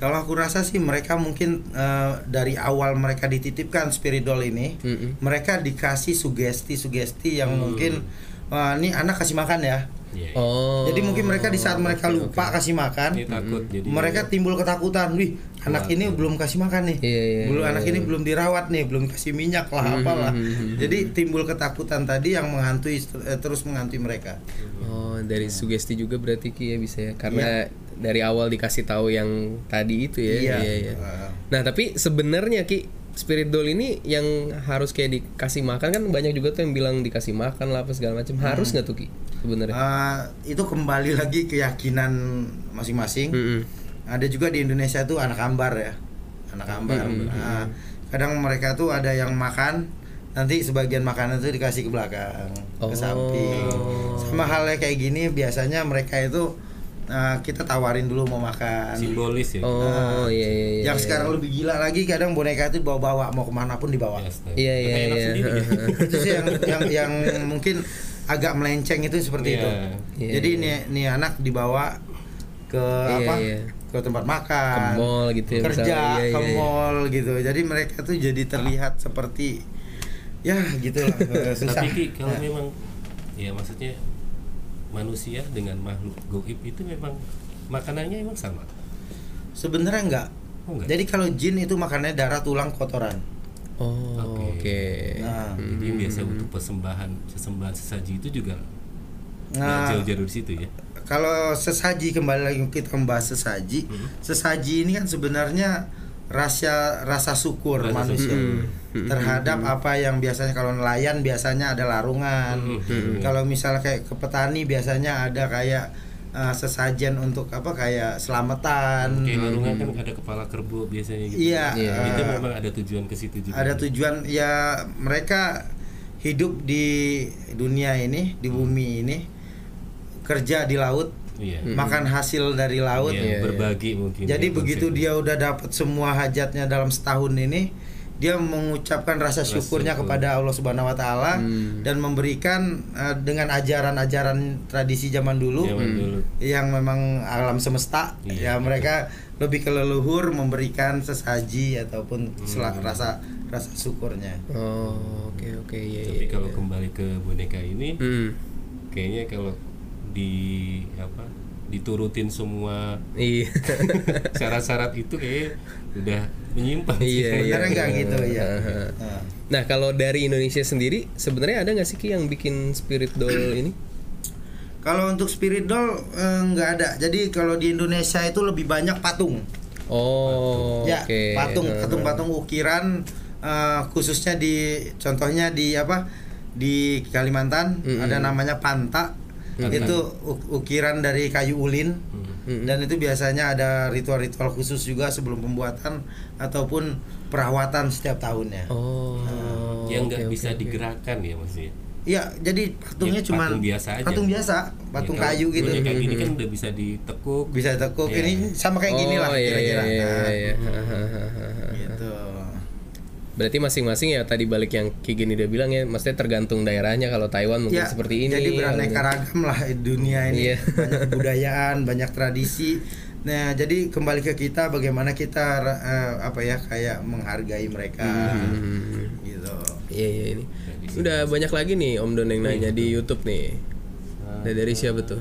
Kalau 0.00 0.16
aku 0.16 0.32
rasa 0.32 0.64
sih 0.64 0.80
mereka 0.80 1.20
mungkin 1.20 1.60
eh, 1.76 2.12
dari 2.24 2.56
awal 2.56 2.96
mereka 2.96 3.28
dititipkan 3.28 3.92
spirit 3.92 4.24
doll 4.24 4.40
ini, 4.40 4.80
Mm-mm. 4.80 5.20
mereka 5.20 5.60
dikasih 5.60 6.16
sugesti-sugesti 6.16 7.44
yang 7.44 7.52
mungkin 7.60 8.00
wah 8.48 8.80
ini 8.80 8.96
anak 8.96 9.20
kasih 9.20 9.36
makan 9.36 9.60
ya. 9.60 9.78
Iya. 10.10 10.34
Oh. 10.34 10.90
Jadi 10.90 11.06
mungkin 11.06 11.30
mereka 11.30 11.46
di 11.54 11.58
saat 11.60 11.78
mereka 11.78 12.10
lupa 12.10 12.50
kasih 12.50 12.74
makan, 12.74 13.14
takut 13.30 13.62
jadi 13.70 13.86
mereka 13.86 14.26
timbul 14.26 14.58
ketakutan. 14.58 15.14
Wih, 15.14 15.38
anak 15.62 15.86
ini 15.86 16.10
belum 16.10 16.34
kasih 16.34 16.58
makan 16.58 16.82
nih. 16.90 16.98
Iya, 16.98 17.22
iya, 17.22 17.44
belum 17.46 17.62
iya, 17.62 17.70
anak 17.70 17.84
ini 17.86 17.98
belum 18.02 18.22
dirawat 18.26 18.74
nih, 18.74 18.90
belum 18.90 19.06
kasih 19.06 19.30
minyak 19.36 19.70
lah 19.70 20.02
apalah. 20.02 20.32
hmm, 20.34 20.82
Jadi 20.82 21.14
timbul 21.14 21.46
ketakutan 21.46 22.10
tadi 22.10 22.34
yang 22.34 22.50
menghantui 22.50 22.98
eh, 22.98 23.38
terus 23.38 23.62
menghantui 23.62 24.02
mereka. 24.02 24.42
Oh, 24.90 25.14
dari 25.22 25.46
sugesti 25.46 25.94
juga 25.94 26.18
berarti 26.18 26.50
Ki 26.50 26.74
ya 26.74 26.76
bisa 26.82 27.06
ya 27.06 27.12
karena 27.14 27.70
dari 28.00 28.20
awal 28.20 28.48
dikasih 28.48 28.82
tahu 28.82 29.12
yang 29.12 29.28
tadi 29.68 30.08
itu 30.08 30.18
ya. 30.18 30.56
Iya. 30.56 30.56
iya. 30.58 30.94
Uh, 30.96 31.28
Nah, 31.50 31.66
tapi 31.66 31.98
sebenarnya 31.98 32.62
Ki 32.62 32.86
Spirit 33.10 33.50
doll 33.50 33.66
ini 33.66 33.98
yang 34.06 34.22
harus 34.64 34.94
kayak 34.94 35.18
dikasih 35.18 35.66
makan 35.66 35.90
kan 35.90 36.02
banyak 36.08 36.30
juga 36.30 36.54
tuh 36.54 36.62
yang 36.62 36.72
bilang 36.72 37.02
dikasih 37.02 37.34
makan 37.34 37.74
lah 37.74 37.82
apa 37.82 37.90
segala 37.90 38.22
macam. 38.22 38.38
Harus 38.38 38.70
nggak 38.70 38.86
tuh 38.86 38.94
Ki 38.94 39.06
sebenarnya? 39.42 39.74
uh, 39.74 40.18
itu 40.46 40.62
kembali 40.62 41.18
lagi 41.18 41.50
keyakinan 41.50 42.12
masing-masing. 42.70 43.34
Mm-mm. 43.34 43.60
Ada 44.06 44.30
juga 44.30 44.48
di 44.48 44.62
Indonesia 44.62 45.02
tuh 45.04 45.18
anak 45.18 45.36
ambar 45.36 45.74
ya, 45.74 45.92
anak 46.54 46.70
ambar. 46.70 47.02
Nah, 47.06 47.66
kadang 48.08 48.38
mereka 48.38 48.74
tuh 48.74 48.94
ada 48.94 49.10
yang 49.10 49.34
makan, 49.34 49.90
nanti 50.30 50.62
sebagian 50.62 51.02
makanan 51.02 51.42
itu 51.42 51.50
dikasih 51.50 51.86
ke 51.86 51.90
belakang, 51.90 52.50
Oh. 52.78 52.88
ke 52.88 52.96
samping. 52.96 53.66
Sama 54.22 54.46
halnya 54.46 54.78
kayak 54.78 54.96
gini, 54.98 55.26
biasanya 55.28 55.82
mereka 55.82 56.14
itu 56.18 56.54
uh, 57.10 57.36
kita 57.42 57.62
tawarin 57.62 58.06
dulu 58.06 58.24
mau 58.24 58.38
makan. 58.38 58.94
simbolis 58.94 59.58
ya. 59.58 59.66
Oh, 59.66 60.30
iya 60.30 60.46
iya 60.46 60.66
iya. 60.70 60.82
yang 60.88 60.96
iya. 60.96 61.02
sekarang 61.02 61.34
lebih 61.34 61.50
gila 61.50 61.76
lagi, 61.76 62.06
kadang 62.06 62.32
boneka 62.32 62.70
itu 62.70 62.80
bawa-bawa 62.80 63.28
mau 63.30 63.42
ke 63.42 63.50
mana 63.50 63.76
pun 63.76 63.90
dibawa. 63.90 64.22
Ya, 64.22 64.30
astaga. 64.30 64.54
Iya 64.54 64.74
iya 64.78 64.94
iya. 64.96 65.24
sendiri 65.26 65.50
ya. 65.50 65.64
itu 66.06 66.16
sih 66.16 66.30
yang 66.32 66.46
yang 66.64 66.82
yang 66.88 67.12
mungkin 67.44 67.82
agak 68.24 68.54
melenceng 68.54 69.02
itu 69.02 69.18
seperti 69.18 69.48
Iya. 69.52 69.58
itu. 69.58 69.68
Iya, 70.16 70.30
Jadi 70.38 70.48
iya. 70.48 70.62
nih 70.62 70.76
nih 70.88 71.06
anak 71.10 71.32
dibawa 71.38 71.98
ke 72.66 72.78
Iya, 72.78 73.18
apa? 73.20 73.34
iya. 73.42 73.58
Ke 73.90 73.98
tempat 73.98 74.22
makan. 74.22 74.78
Ke 74.78 74.98
mall 75.02 75.26
gitu 75.34 75.50
ya, 75.50 75.62
Kerja 75.66 75.82
misalnya. 75.82 75.98
Iya, 75.98 76.22
ke 76.30 76.38
iya, 76.38 76.46
iya. 76.46 76.54
mall 76.54 76.96
gitu. 77.10 77.32
Jadi 77.36 77.60
mereka 77.66 77.96
tuh 78.00 78.14
jadi 78.14 78.42
terlihat 78.46 78.92
seperti 78.96 79.66
ya 80.40 80.56
gitu 80.78 81.04
lah 81.04 81.16
eh, 81.20 81.52
susah. 81.60 81.82
Tapi 81.82 82.14
kalau 82.14 82.30
Nah, 82.32 82.38
memang 82.38 82.66
ya 83.34 83.50
maksudnya 83.50 83.92
manusia 84.90 85.42
dengan 85.50 85.78
makhluk 85.78 86.14
goib 86.28 86.58
itu 86.60 86.82
memang 86.82 87.14
makanannya 87.66 88.20
emang 88.20 88.34
sama. 88.34 88.62
sebenarnya 89.50 90.02
enggak. 90.02 90.28
Oh, 90.64 90.72
enggak? 90.74 90.88
Jadi 90.88 91.04
kalau 91.04 91.26
jin 91.30 91.58
itu 91.58 91.74
makannya 91.74 92.12
darah 92.12 92.40
tulang 92.40 92.70
kotoran. 92.70 93.18
Oh, 93.76 94.14
oke. 94.16 94.56
Oke. 94.56 94.80
Nah, 95.18 95.56
Jadi 95.56 95.84
yang 95.84 95.98
biasa 95.98 96.18
Hmm. 96.20 96.30
untuk 96.32 96.48
persembahan 96.50 97.10
sesembahan 97.26 97.72
sesaji 97.72 98.12
itu 98.16 98.28
juga 98.30 98.54
Nah, 99.50 99.90
jauh-jauh 99.90 100.22
dari 100.22 100.30
situ 100.30 100.52
ya. 100.54 100.68
kalau 101.02 101.50
sesaji 101.52 102.14
kembali 102.14 102.42
lagi 102.44 102.60
kita 102.70 102.94
membahas 102.94 103.34
sesaji. 103.34 103.90
Hmm. 103.90 104.06
Sesaji 104.20 104.86
ini 104.86 104.94
kan 104.94 105.04
sebenarnya 105.04 105.90
rasa 106.30 107.02
rasa 107.02 107.34
syukur 107.34 107.82
Rasa 107.82 107.96
manusia 107.96 108.30
syukur. 108.30 108.70
Terhadap 108.90 109.62
apa 109.62 109.94
yang 109.94 110.18
biasanya 110.18 110.50
kalau 110.50 110.72
nelayan 110.72 111.22
biasanya 111.22 111.72
ada 111.72 111.86
larungan. 111.86 112.58
Hmm. 112.82 113.18
Kalau 113.18 113.42
misalnya 113.44 113.78
kayak 113.78 114.02
ke 114.02 114.14
petani 114.14 114.64
biasanya 114.64 115.30
ada 115.30 115.46
kayak 115.46 115.94
uh, 116.30 116.50
sesajen 116.50 117.14
untuk 117.16 117.46
apa 117.50 117.70
kayak 117.70 118.18
selamatan. 118.18 119.22
Kayak 119.22 119.40
larungan 119.46 119.74
kan 119.78 119.88
ada 119.96 120.12
kepala 120.12 120.42
kerbau 120.46 120.86
biasanya 120.86 121.26
gitu. 121.28 121.38
Iya, 121.38 121.66
Iya. 121.74 121.94
Itu 122.10 122.22
uh, 122.22 122.28
memang 122.34 122.52
ada 122.52 122.68
tujuan 122.72 123.04
ke 123.06 123.14
situ 123.14 123.38
juga. 123.40 123.54
ada 123.54 123.72
tujuan 123.76 124.26
ya 124.26 124.50
mereka 124.94 125.70
hidup 126.18 126.62
di 126.62 127.24
dunia 127.52 127.96
ini 127.96 128.36
di 128.36 128.48
bumi 128.50 129.00
ini 129.00 129.18
kerja 130.20 130.66
di 130.66 130.76
laut 130.76 131.16
Iya. 131.40 131.64
makan 131.72 132.04
hasil 132.04 132.52
dari 132.52 132.84
laut 132.84 133.16
Iya, 133.16 133.24
Iya, 133.24 133.38
berbagi 133.40 133.96
mungkin. 133.96 134.28
jadi 134.28 134.44
ya, 134.44 134.52
begitu 134.52 134.92
konsepnya. 134.92 135.00
dia 135.00 135.10
udah 135.16 135.36
dapat 135.40 135.70
semua 135.72 136.12
hajatnya 136.12 136.68
dalam 136.68 136.92
setahun 136.92 137.32
ini 137.32 137.72
dia 138.20 138.36
mengucapkan 138.36 139.16
rasa 139.16 139.40
Rasa 139.40 139.56
syukurnya 139.56 139.96
syukur. 139.96 140.04
kepada 140.06 140.36
Allah 140.36 140.52
Subhanahu 140.52 140.84
wa 140.84 140.92
taala 140.92 141.40
Hmm. 141.40 141.80
dan 141.80 141.96
memberikan 141.98 142.60
eh, 142.92 143.16
dengan 143.18 143.48
ajaran-ajaran 143.50 144.38
tradisi 144.66 145.08
zaman 145.08 145.36
dulu 145.36 145.64
Zaman 145.64 145.88
dulu. 145.90 146.18
yang 146.38 146.68
memang 146.68 147.00
alam 147.22 147.56
semesta 147.56 148.14
Iya, 148.22 148.52
ya 148.52 148.52
mereka 148.56 149.08
lebih 149.36 149.64
ke 149.64 149.70
leluhur 149.70 150.30
memberikan 150.30 151.00
sesaji 151.00 151.80
ataupun 151.80 152.36
Hmm. 152.36 152.76
rasa 152.78 153.18
rasa 153.48 153.68
syukurnya 153.72 154.36
Oh, 154.48 155.00
oke 155.26 155.48
oke 155.58 155.74
iya 155.74 156.04
Tapi 156.04 156.22
iya. 156.22 156.30
kalau 156.30 156.48
kembali 156.50 156.92
ke 156.92 157.18
boneka 157.18 157.56
ini, 157.56 157.96
Hmm. 157.96 158.36
kayaknya 158.90 159.24
kalau 159.26 159.56
di 160.10 160.32
apa 160.94 161.24
diturutin 161.66 162.28
semua 162.28 163.00
Iya. 163.14 163.48
syarat-syarat 164.36 164.92
itu 164.92 165.14
kayak 165.14 165.56
udah 165.94 166.22
menyimpang 166.52 166.98
sih. 166.98 167.06
Iya, 167.06 167.28
iya. 167.28 167.32
sebenarnya 167.36 167.68
nggak 167.70 167.88
gitu 167.96 168.16
ya. 168.28 168.46
Nah. 169.50 169.62
Kalau 169.66 169.90
dari 169.90 170.26
Indonesia 170.26 170.62
sendiri 170.62 171.10
sebenarnya 171.12 171.62
ada 171.62 171.70
nggak 171.72 171.84
sih 171.84 171.94
Ki 171.94 172.10
yang 172.10 172.26
bikin 172.26 172.70
spirit 172.72 173.10
doll 173.14 173.34
ini? 173.52 173.72
kalau 174.80 175.12
untuk 175.12 175.28
spirit 175.28 175.68
doll 175.68 175.92
eh, 176.10 176.40
nggak 176.46 176.68
ada 176.74 176.88
jadi 176.96 177.28
kalau 177.28 177.60
di 177.60 177.68
Indonesia 177.70 178.24
itu 178.24 178.40
lebih 178.40 178.64
banyak 178.64 178.96
patung 178.98 179.44
Oh, 179.92 180.86
ya 180.86 181.02
oke. 181.04 181.34
patung 181.34 181.68
Aha. 181.68 181.84
patung-patung 181.84 182.30
ukiran 182.32 183.04
eh, 183.42 183.80
khususnya 183.90 184.38
di 184.38 184.54
contohnya 184.96 185.52
di 185.52 185.76
apa 185.76 186.08
di 186.50 187.04
Kalimantan 187.04 187.84
Mm-mm. 187.84 188.00
ada 188.00 188.24
namanya 188.24 188.56
panta 188.56 189.12
itu 189.60 189.96
u- 190.24 190.56
ukiran 190.56 191.04
dari 191.04 191.28
kayu 191.28 191.60
ulin 191.60 192.00
Mm-mm. 192.42 192.64
dan 192.64 192.80
itu 192.80 192.94
biasanya 192.96 193.52
ada 193.52 193.68
ritual-ritual 193.88 194.48
khusus 194.50 194.80
juga 194.80 195.08
sebelum 195.08 195.40
pembuatan 195.40 196.00
ataupun 196.36 196.96
perawatan 197.28 197.88
setiap 197.88 198.16
tahunnya 198.18 198.66
Oh. 198.68 199.20
yang 199.86 200.04
oke, 200.04 200.10
nggak 200.10 200.20
oke, 200.24 200.30
bisa 200.30 200.48
oke. 200.50 200.58
digerakkan 200.58 201.18
ya 201.20 201.34
maksudnya. 201.34 201.72
Iya, 202.00 202.22
jadi 202.40 202.72
patungnya 202.74 203.20
Ya, 203.20 203.28
cuma 203.28 203.44
patung 203.44 203.60
biasa 203.60 203.88
aja. 203.92 204.04
Patung 204.08 204.24
biasa, 204.24 204.54
patung 204.88 205.16
Ya, 205.16 205.20
kalau 205.20 205.36
kayu 205.36 205.46
gitu. 205.52 205.68
boneka 205.68 205.92
gini 205.92 206.14
kan 206.16 206.28
udah 206.32 206.48
bisa 206.48 206.68
ditekuk. 206.72 207.46
Bisa 207.52 207.76
tekuk. 207.76 208.08
Iya. 208.08 208.24
Ini 208.24 208.32
sama 208.56 208.80
kayak 208.80 208.94
gini 208.96 209.16
lah 209.20 209.28
Oh, 209.28 209.36
iya, 209.36 209.48
kira-kira. 209.52 209.82
iya, 209.84 209.84
iya, 209.84 210.52
Nah, 210.56 211.72
iya. 211.76 211.89
Berarti 213.40 213.56
masing-masing 213.56 214.12
ya 214.12 214.28
tadi 214.28 214.44
balik 214.44 214.76
yang 214.76 214.92
Ki 215.00 215.16
Gini 215.16 215.32
udah 215.32 215.48
bilang 215.48 215.72
ya, 215.72 215.88
maksudnya 215.88 216.20
tergantung 216.20 216.60
daerahnya. 216.68 217.08
Kalau 217.08 217.32
Taiwan 217.32 217.64
mungkin 217.64 217.80
Ya, 217.80 217.88
seperti 217.88 218.28
ini. 218.28 218.36
Jadi 218.36 218.50
beraneka 218.60 219.00
ragam 219.00 219.40
lah 219.48 219.56
dunia 219.72 220.28
ini. 220.28 220.52
Iya. 220.52 220.56
Banyak 220.60 221.00
kebudayaan, 221.16 221.76
banyak 221.88 222.10
tradisi. 222.12 222.76
Nah, 223.24 223.56
jadi 223.56 223.88
kembali 223.88 224.20
ke 224.20 224.36
kita 224.36 224.68
bagaimana 224.68 225.16
kita 225.16 225.64
eh, 225.64 226.12
apa 226.20 226.40
ya 226.44 226.60
kayak 226.60 227.00
menghargai 227.00 227.64
mereka. 227.72 228.04
Hmm. 228.04 229.24
Gitu. 229.24 229.56
Iya 229.88 230.08
iya 230.12 230.24
ini. 230.36 230.44
Udah 231.00 231.24
banyak 231.24 231.48
lagi 231.48 231.72
nih 231.80 231.96
Om 231.96 232.12
Don 232.12 232.28
yang 232.28 232.44
nanya 232.44 232.68
di 232.76 232.92
YouTube 232.92 233.24
nih. 233.24 233.56
Ada 234.44 234.52
dari 234.52 234.72
siapa 234.76 235.00
tuh? 235.00 235.20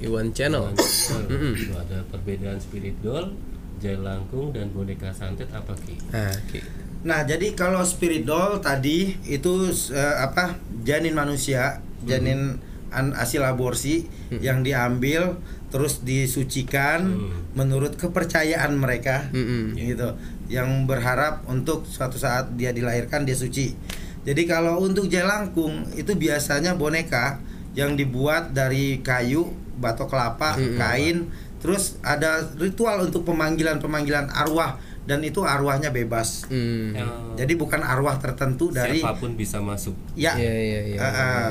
Iwan 0.00 0.32
Channel. 0.34 0.72
Itu 0.74 1.74
ada 1.76 2.02
perbedaan 2.08 2.56
spirit 2.56 2.96
doll, 3.04 3.36
jelangkung 3.82 4.54
dan 4.54 4.72
boneka 4.72 5.12
santet 5.12 5.50
apa 5.52 5.76
ki? 5.76 5.96
Ah, 6.14 6.32
Ki. 6.48 6.62
Nah, 7.00 7.24
jadi 7.24 7.56
kalau 7.56 7.80
spirit 7.80 8.28
doll 8.28 8.60
tadi 8.60 9.16
itu 9.24 9.52
eh, 9.90 10.16
apa? 10.20 10.56
Janin 10.84 11.16
manusia, 11.16 11.80
janin 12.04 12.60
an- 12.90 13.14
hasil 13.14 13.40
aborsi 13.40 14.04
yang 14.42 14.60
diambil 14.60 15.38
terus 15.70 16.02
disucikan 16.02 17.06
menurut 17.54 17.94
kepercayaan 17.94 18.74
mereka. 18.74 19.30
Mm-mm. 19.30 19.78
gitu 19.78 20.10
yang 20.50 20.66
berharap 20.84 21.46
untuk 21.46 21.86
suatu 21.86 22.18
saat 22.18 22.58
dia 22.58 22.74
dilahirkan 22.74 23.22
dia 23.22 23.38
suci 23.38 23.78
jadi 24.26 24.42
kalau 24.50 24.82
untuk 24.82 25.06
jelangkung 25.06 25.86
itu 25.94 26.10
biasanya 26.18 26.74
boneka 26.74 27.38
yang 27.78 27.94
dibuat 27.94 28.50
dari 28.50 28.98
kayu 28.98 29.46
batok 29.78 30.10
kelapa 30.10 30.58
kain 30.74 31.30
terus 31.62 32.02
ada 32.02 32.42
ritual 32.58 33.06
untuk 33.06 33.22
pemanggilan 33.22 33.78
pemanggilan 33.78 34.26
arwah 34.26 34.74
dan 35.10 35.26
itu 35.26 35.42
arwahnya 35.42 35.90
bebas 35.90 36.46
Hmm. 36.46 36.94
Yang 36.94 37.10
jadi 37.34 37.52
bukan 37.58 37.82
arwah 37.82 38.14
tertentu 38.22 38.70
dari 38.70 39.02
siapa 39.02 39.18
pun 39.18 39.34
bisa 39.34 39.58
masuk. 39.58 39.98
ya 40.14 40.38
Iya 40.38 40.54
iya 40.54 40.80
iya. 40.94 40.98
Ah, 41.02 41.10
ah. 41.10 41.50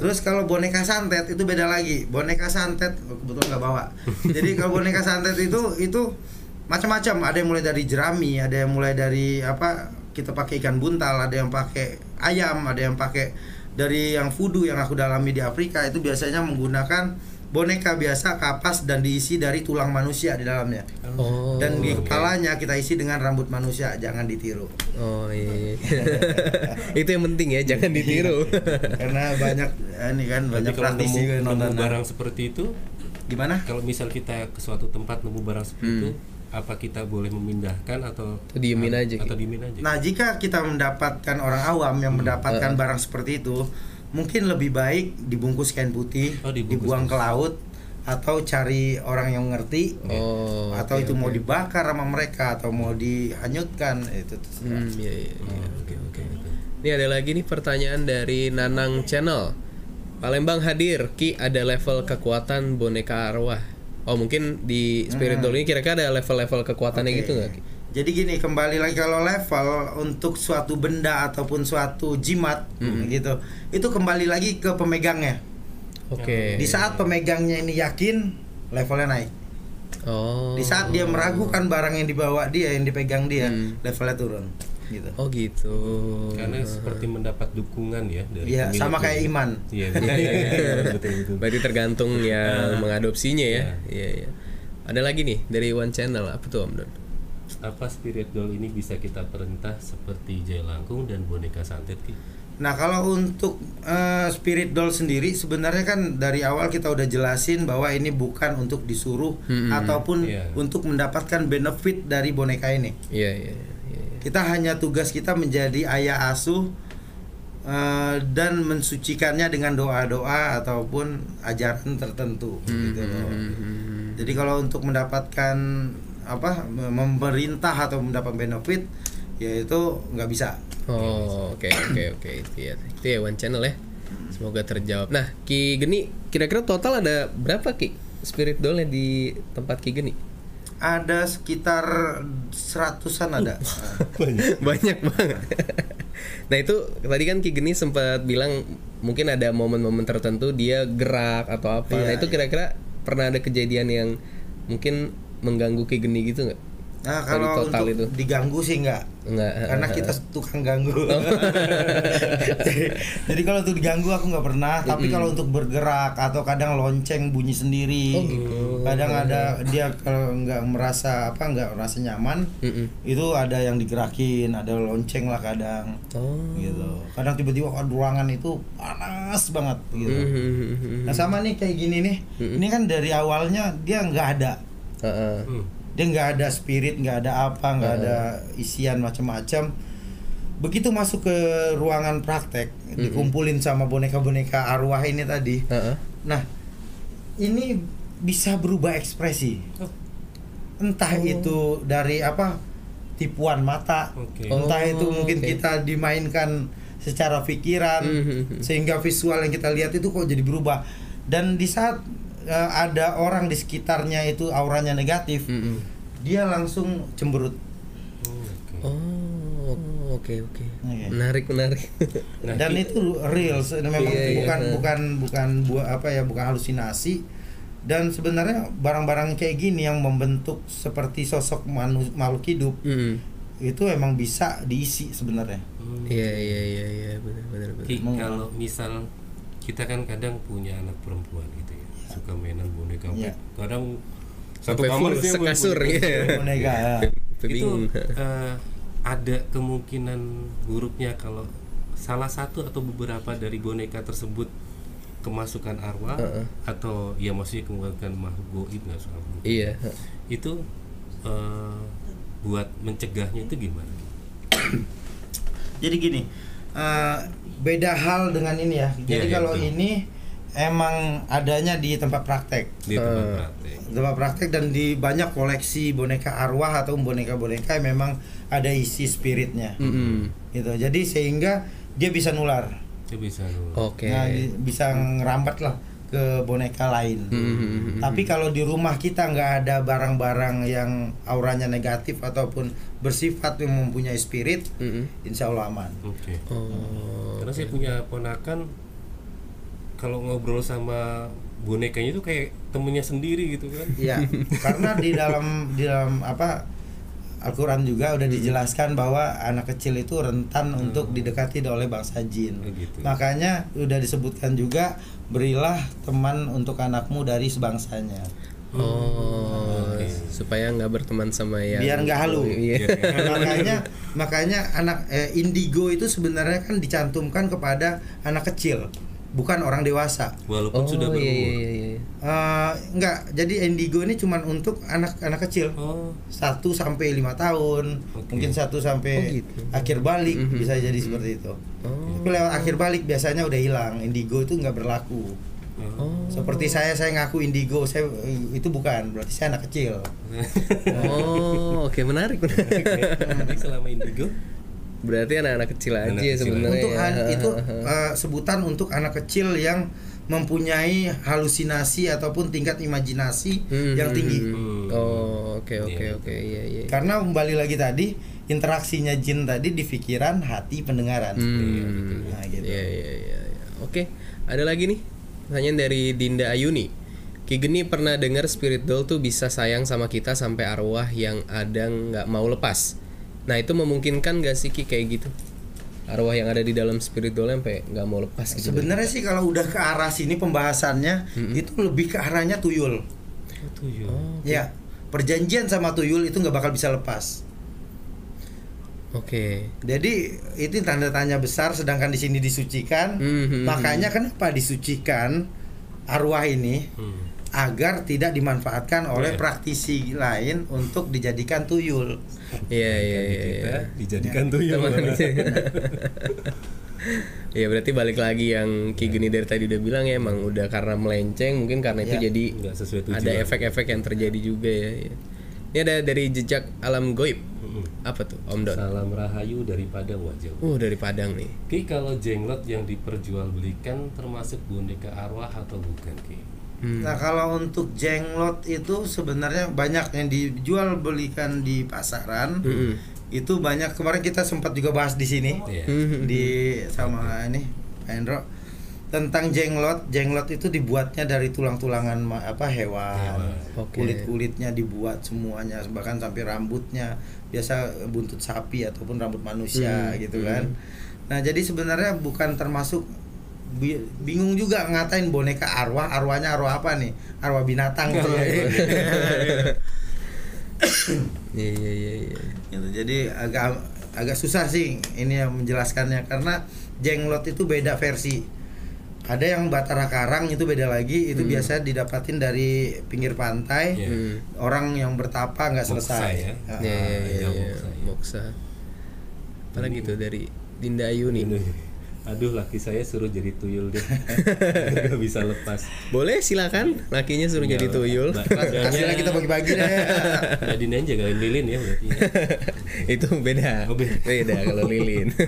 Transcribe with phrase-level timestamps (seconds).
[0.00, 2.08] Terus kalau boneka santet itu beda lagi.
[2.08, 3.84] Boneka santet oh, kebetulan nggak bawa.
[4.36, 6.16] Jadi kalau boneka santet itu itu
[6.72, 7.16] macam-macam.
[7.28, 9.92] Ada yang mulai dari jerami, ada yang mulai dari apa?
[10.16, 13.36] Kita pakai ikan buntal, ada yang pakai ayam, ada yang pakai
[13.76, 17.16] dari yang voodoo yang aku dalami di Afrika itu biasanya menggunakan
[17.50, 20.86] boneka biasa kapas dan diisi dari tulang manusia di dalamnya.
[21.18, 21.58] Oh.
[21.58, 22.06] Dan di oke.
[22.06, 24.70] kepalanya kita isi dengan rambut manusia, jangan ditiru.
[24.94, 25.74] Oh iya.
[27.00, 28.46] Itu yang penting ya, jangan ditiru.
[28.94, 29.70] Karena banyak
[30.14, 31.74] ini kan banyak kalau praktisi nemu, juga nemu nonton.
[31.74, 32.64] barang seperti itu,
[33.26, 33.62] Gimana?
[33.66, 36.10] kalau misal kita ke suatu tempat nemu barang seperti itu,
[36.50, 39.78] apa kita boleh memindahkan atau Atau diemin aja, Atau diemin aja.
[39.82, 43.66] Nah, jika kita mendapatkan orang awam yang mendapatkan barang seperti itu,
[44.10, 46.82] mungkin lebih baik dibungkus kain putih, Oh, dibungkus.
[46.82, 47.54] dibuang ke laut
[48.00, 50.72] atau cari orang yang ngerti Oh.
[50.72, 51.36] atau oke, itu mau oke.
[51.36, 54.82] dibakar sama mereka atau mau dihanyutkan itu terserah.
[54.82, 55.34] Hmm, iya iya.
[55.36, 55.66] iya.
[55.76, 56.22] Oke oke.
[56.80, 59.52] Ini ada lagi nih pertanyaan dari Nanang Channel.
[60.18, 63.60] Palembang hadir, Ki ada level kekuatan boneka arwah.
[64.04, 67.20] Oh mungkin di Spirit Doll ini kira-kira ada level-level kekuatannya Oke.
[67.20, 67.60] gitu nggak Ki?
[67.90, 72.70] Jadi gini kembali lagi kalau level untuk suatu benda ataupun suatu jimat
[73.10, 73.42] gitu,
[73.74, 75.42] itu kembali lagi ke pemegangnya.
[76.10, 76.54] Oke.
[76.54, 78.30] Di saat pemegangnya ini yakin,
[78.70, 79.30] levelnya naik.
[80.06, 80.54] Oh.
[80.54, 83.78] Di saat dia meragukan barang yang dibawa dia, yang dipegang dia, Hmm.
[83.82, 84.46] levelnya turun.
[84.90, 85.06] Gitu.
[85.14, 85.76] Oh gitu.
[86.34, 89.54] Karena seperti mendapat dukungan ya dari Iya, sama kayak iman.
[89.70, 91.34] Iya, betul, iya, iya, betul betul.
[91.38, 93.62] Berarti tergantung yang mengadopsinya ya.
[93.62, 93.74] Iya.
[93.86, 94.28] Iya iya.
[94.90, 96.90] Ada lagi nih dari One Channel apa tuh Om Don?
[97.58, 102.14] Apa spirit doll ini bisa kita perintah seperti jelangkung dan boneka santet Ki?
[102.56, 107.88] Nah, kalau untuk eh, spirit doll sendiri sebenarnya kan dari awal kita udah jelasin bahwa
[107.88, 110.52] ini bukan untuk disuruh Hmm, ataupun Iya.
[110.52, 112.92] untuk mendapatkan benefit dari boneka ini.
[113.08, 113.68] Iya iya iya.
[113.90, 114.18] iya.
[114.20, 116.68] Kita hanya tugas kita menjadi ayah asuh
[117.62, 123.28] eh, dan mensucikannya dengan doa-doa ataupun ajaran tertentu gitu loh.
[124.16, 125.56] Jadi kalau untuk mendapatkan
[126.30, 128.86] apa memerintah atau mendapat benefit
[129.42, 129.80] ya itu
[130.14, 130.54] nggak bisa.
[130.86, 132.74] Oh, oke oke oke itu ya.
[132.78, 133.74] Itu ya one channel ya.
[134.30, 135.10] Semoga terjawab.
[135.10, 140.12] Nah, Ki Geni, kira-kira total ada berapa Ki spirit doll di tempat Ki Geni?
[140.80, 141.84] Ada sekitar
[142.50, 143.60] seratusan ada.
[144.66, 145.40] Banyak banget.
[146.50, 148.64] nah, itu tadi kan Ki Geni sempat bilang
[149.00, 151.94] mungkin ada momen-momen tertentu dia gerak atau apa.
[151.94, 152.32] nah, Iya, itu iya.
[152.32, 152.66] kira-kira
[153.06, 154.08] pernah ada kejadian yang
[154.66, 156.60] mungkin mengganggu Ki Geni gitu nggak?
[157.00, 158.04] Nah, kalau total untuk itu.
[158.12, 159.08] diganggu sih enggak.
[159.24, 159.52] Enggak.
[159.72, 160.92] Karena kita tukang ganggu.
[162.60, 162.92] jadi,
[163.24, 167.56] jadi kalau untuk diganggu aku nggak pernah, tapi kalau untuk bergerak atau kadang lonceng bunyi
[167.56, 168.08] sendiri.
[168.20, 168.60] Oh, gitu.
[168.84, 172.86] Kadang ada dia kalau nggak merasa apa nggak merasa nyaman, Mm-mm.
[173.08, 175.96] itu ada yang digerakin, ada lonceng lah kadang.
[176.12, 176.52] Oh.
[176.60, 177.00] Gitu.
[177.16, 180.12] Kadang tiba-tiba oh, ruangan itu panas banget gitu.
[180.20, 181.08] Mhm.
[181.08, 182.16] Nah, sama nih kayak gini nih.
[182.60, 184.68] Ini kan dari awalnya dia nggak ada
[185.02, 185.38] Heeh.
[185.42, 185.64] Hmm.
[185.90, 188.16] dia nggak ada spirit nggak ada apa nggak ada
[188.54, 189.74] isian macam-macam
[190.56, 191.36] begitu masuk ke
[191.74, 195.94] ruangan praktek dikumpulin sama boneka-boneka arwah ini tadi Heeh.
[196.22, 196.40] nah
[197.36, 197.80] ini
[198.18, 199.56] bisa berubah ekspresi
[200.78, 202.56] entah itu dari apa
[203.16, 204.48] tipuan mata Oke.
[204.48, 205.46] entah itu Oh, mungkin oke.
[205.46, 208.60] kita dimainkan secara pikiran Mhm.
[208.60, 210.84] sehingga visual yang kita lihat itu kok jadi berubah
[211.26, 212.00] dan di saat
[212.42, 215.80] eh, ada orang di sekitarnya itu auranya negatif Mm-mm.
[216.20, 217.52] dia langsung cemberut
[218.80, 219.76] Oh,
[220.10, 220.64] oke oke.
[220.80, 221.04] Oke.
[221.08, 221.84] Menarik menarik.
[222.40, 224.36] Nah, dan itu real memang Iya, iya.
[224.40, 227.20] bukan bukan bukan buah apa ya bukan halusinasi
[227.82, 233.20] dan sebenarnya barang-barang kayak gini yang membentuk seperti sosok manu- makhluk hidup Mm.
[233.60, 236.06] itu emang bisa diisi sebenarnya Hmm.
[236.06, 237.68] Iya iya iya iya benar benar
[238.16, 239.04] kalau misal
[239.58, 241.69] kita kan kadang punya anak perempuan gitu
[242.10, 243.08] suka mainan boneka.
[243.14, 243.32] Iya.
[243.54, 243.96] Kadang
[244.58, 246.02] satu Sampai kamar full sih sekasur boneka.
[246.04, 246.20] ya.
[246.36, 246.94] boneka ya.
[247.40, 248.52] Itu eh,
[249.00, 250.20] ada kemungkinan
[250.66, 251.48] buruknya kalau
[251.96, 254.48] salah satu atau beberapa dari boneka tersebut
[255.20, 256.44] kemasukan arwah Heeh.
[256.64, 259.20] atau ya maksudnya kemasukan makhluk goib nggak soal.
[259.44, 259.76] Iya.
[260.28, 260.64] itu
[261.22, 261.76] eh,
[262.40, 263.92] buat mencegahnya itu gimana?
[265.80, 266.20] jadi gini
[266.72, 267.18] eh,
[267.60, 269.68] beda hal dengan ini ya jadi Iya, iya, kalau betul.
[269.68, 269.90] ini
[270.52, 273.36] emang adanya di tempat praktek di tempat Eh.
[273.36, 273.76] praktek?
[273.88, 278.10] tempat praktek dan di banyak koleksi boneka arwah atau boneka-boneka yang memang
[278.48, 280.30] ada isi spiritnya Mm-mm.
[280.50, 282.70] gitu jadi sehingga dia bisa nular
[283.04, 283.74] Itu bisa lu.
[283.74, 284.06] Oke.
[284.06, 285.74] Nah, di- bisa ngerambat lah
[286.06, 287.98] ke boneka lain Mm-mm.
[287.98, 290.90] tapi kalau di rumah kita nggak ada barang-barang yang
[291.24, 295.06] auranya negatif ataupun bersifat yang mempunyai spirit Mm-mm.
[295.22, 296.34] insya Allah aman Oke.
[296.48, 297.38] Oh.
[297.38, 298.66] Karena saya punya ponakan
[300.00, 301.28] kalau ngobrol sama
[301.60, 303.86] bonekanya itu kayak temennya sendiri gitu kan.
[304.00, 304.16] Iya,
[304.64, 306.64] karena di dalam di dalam apa
[307.40, 312.60] Al-Quran juga udah dijelaskan bahwa anak kecil itu rentan untuk didekati oleh bangsa jin.
[312.60, 313.00] Oh, gitu.
[313.00, 315.00] Makanya udah disebutkan juga
[315.32, 318.20] berilah teman untuk anakmu dari sebangsanya.
[318.70, 320.06] Oh, Oke.
[320.30, 322.46] supaya nggak berteman sama yang Biar nggak halu.
[322.46, 322.86] Iya.
[323.34, 323.76] makanya
[324.14, 328.86] makanya anak eh, indigo itu sebenarnya kan dicantumkan kepada anak kecil,
[329.30, 330.34] bukan orang dewasa.
[330.44, 331.22] Walaupun Oh sudah iya berumur.
[331.22, 331.68] iya iya.
[331.70, 331.98] iya.
[332.20, 335.72] Eh, enggak, jadi indigo ini cuman untuk anak-anak kecil.
[335.74, 338.36] Oh, 1 sampai lima tahun, Oke.
[338.36, 339.60] mungkin 1 sampai Oh, gitu.
[339.70, 340.58] akhir balik Mhm.
[340.58, 341.52] bisa jadi seperti itu.
[341.80, 342.20] Oh.
[342.20, 345.32] Tapi lewat akhir balik biasanya udah hilang, indigo itu nggak berlaku.
[345.96, 346.28] Oh.
[346.28, 348.04] Seperti saya saya ngaku indigo, saya
[348.52, 350.04] itu bukan, berarti saya anak kecil.
[351.08, 352.84] Oh, oke menarik menarik.
[353.16, 354.28] Jadi selama indigo
[355.00, 356.70] Berarti anak-anak kecil aja Anak sebenarnya.
[356.70, 357.00] Untuk ya.
[357.02, 357.50] an- itu
[357.90, 359.88] eh, sebutan untuk anak kecil yang
[360.26, 364.38] mempunyai halusinasi ataupun tingkat imajinasi Hmm, yang tinggi.
[364.38, 364.86] Hmm.
[364.88, 366.14] Oh, oke oke Iya.
[366.14, 366.82] oke iya iya.
[366.86, 368.14] Karena kembali lagi tadi
[368.46, 371.34] interaksinya jin tadi di pikiran, hati, pendengaran.
[371.34, 372.30] Hmm.
[372.30, 372.62] Nah, gitu.
[372.62, 373.38] Iya iya iya.
[373.42, 373.66] iya.
[373.80, 374.06] Oke,
[374.46, 375.00] ada lagi nih.
[375.46, 376.86] Pertanyaan dari Dinda Ayuni.
[377.42, 381.90] Ki Geni pernah dengar spirit doll tuh bisa sayang sama kita sampai arwah yang ada
[381.90, 382.94] nggak mau lepas.
[383.50, 385.28] Nah itu memungkinkan gak sih Ki kayak gitu?
[386.06, 388.70] Arwah yang ada di dalam spirit doll sampai nggak mau lepas gitu.
[388.70, 393.02] Sebenarnya sih kalau udah ke arah sini pembahasannya itu lebih ke arahnya tuyul.
[393.78, 394.06] ya.
[394.10, 394.62] Oh, Ya,
[395.10, 397.46] perjanjian sama tuyul itu nggak bakal bisa lepas.
[399.10, 399.70] Oke.
[399.82, 400.12] Jadi
[400.54, 403.18] itu tanda tanya besar sedangkan di sini disucikan.
[403.18, 403.66] Mhm.
[403.66, 405.46] Makanya kenapa disucikan
[406.06, 407.29] arwah ini Hmm.
[407.50, 409.38] Agar tidak dimanfaatkan oleh Iya.
[409.38, 412.22] praktisi lain untuk dijadikan tuyul.
[412.70, 413.40] Iya iya iya.
[413.42, 413.80] kita iya.
[413.98, 414.74] dijadikan tuh ya.
[414.78, 415.04] Teman-
[417.50, 420.94] Ya berarti balik lagi yang Ki Geni dari tadi udah bilang ya emang udah karena
[420.94, 422.30] melenceng mungkin karena itu Ya.
[422.30, 422.44] jadi
[422.76, 423.18] sesuai tujuan.
[423.18, 424.90] ada efek-efek yang terjadi juga ya.
[425.08, 425.14] ya.
[425.70, 427.38] Ini ada dari jejak alam goib.
[428.02, 428.74] Apa tuh Om Don?
[428.74, 430.58] Salam rahayu dari Padang Wajah.
[430.58, 431.50] Uh dari Padang nih.
[431.66, 436.38] Ki kalau jenglot yang diperjualbelikan termasuk boneka arwah atau bukan Ki?
[436.80, 437.04] Hmm.
[437.04, 442.60] Nah kalau untuk jenglot itu sebenarnya banyak yang dijual belikan di pasaran.
[442.60, 442.96] Mm-mm.
[443.28, 445.84] Itu banyak kemarin kita sempat juga bahas di sini Iya.
[445.86, 446.26] Hmm.
[446.26, 446.42] di
[446.88, 447.62] sama ini
[448.02, 448.40] Pak Hendro
[449.06, 450.08] tentang jenglot.
[450.08, 453.38] Jenglot itu dibuatnya dari tulang-tulangan apa hewan.
[453.76, 454.02] Oke.
[454.02, 460.18] Kulit-kulitnya dibuat semuanya bahkan sampai rambutnya biasa buntut sapi ataupun rambut manusia Hmm.
[460.18, 460.64] gitu kan.
[461.26, 463.06] Nah, jadi sebenarnya bukan termasuk
[464.20, 468.44] bingung juga ngatain boneka arwah arwahnya arwah apa nih arwah binatang gitu ya
[471.50, 472.40] Iya iya iya iya.
[472.72, 473.84] Gitu, jadi agak
[474.16, 476.64] agak susah sih ini yang menjelaskannya karena
[477.04, 478.42] jenglot itu beda versi
[479.28, 484.08] ada yang batara karang itu beda lagi itu biasa didapatin dari pinggir pantai Iya.
[484.08, 484.34] Hmm.
[484.58, 486.54] orang yang bertapa nggak Moksa selesai ya?
[486.80, 487.20] Iya iya iya.
[487.28, 487.68] iya, iya.
[487.70, 488.02] Moksa, ya.
[488.08, 488.42] Moksa.
[489.70, 490.48] Apalagi tuh dari
[490.80, 491.44] Dinda Ayu nih.
[492.30, 494.00] Aduh laki saya suruh jadi tuyul deh
[495.10, 498.30] Gak bisa lepas Boleh silakan lakinya suruh jadi Nggak, tuyul.
[498.32, 499.90] Hasilnya kita bagi-bagi deh
[500.62, 502.06] Nadine aja kalian lilin ya berarti
[503.14, 503.72] itu beda.
[503.86, 504.16] Oh, beda.
[504.20, 505.28] beda kalau lilin.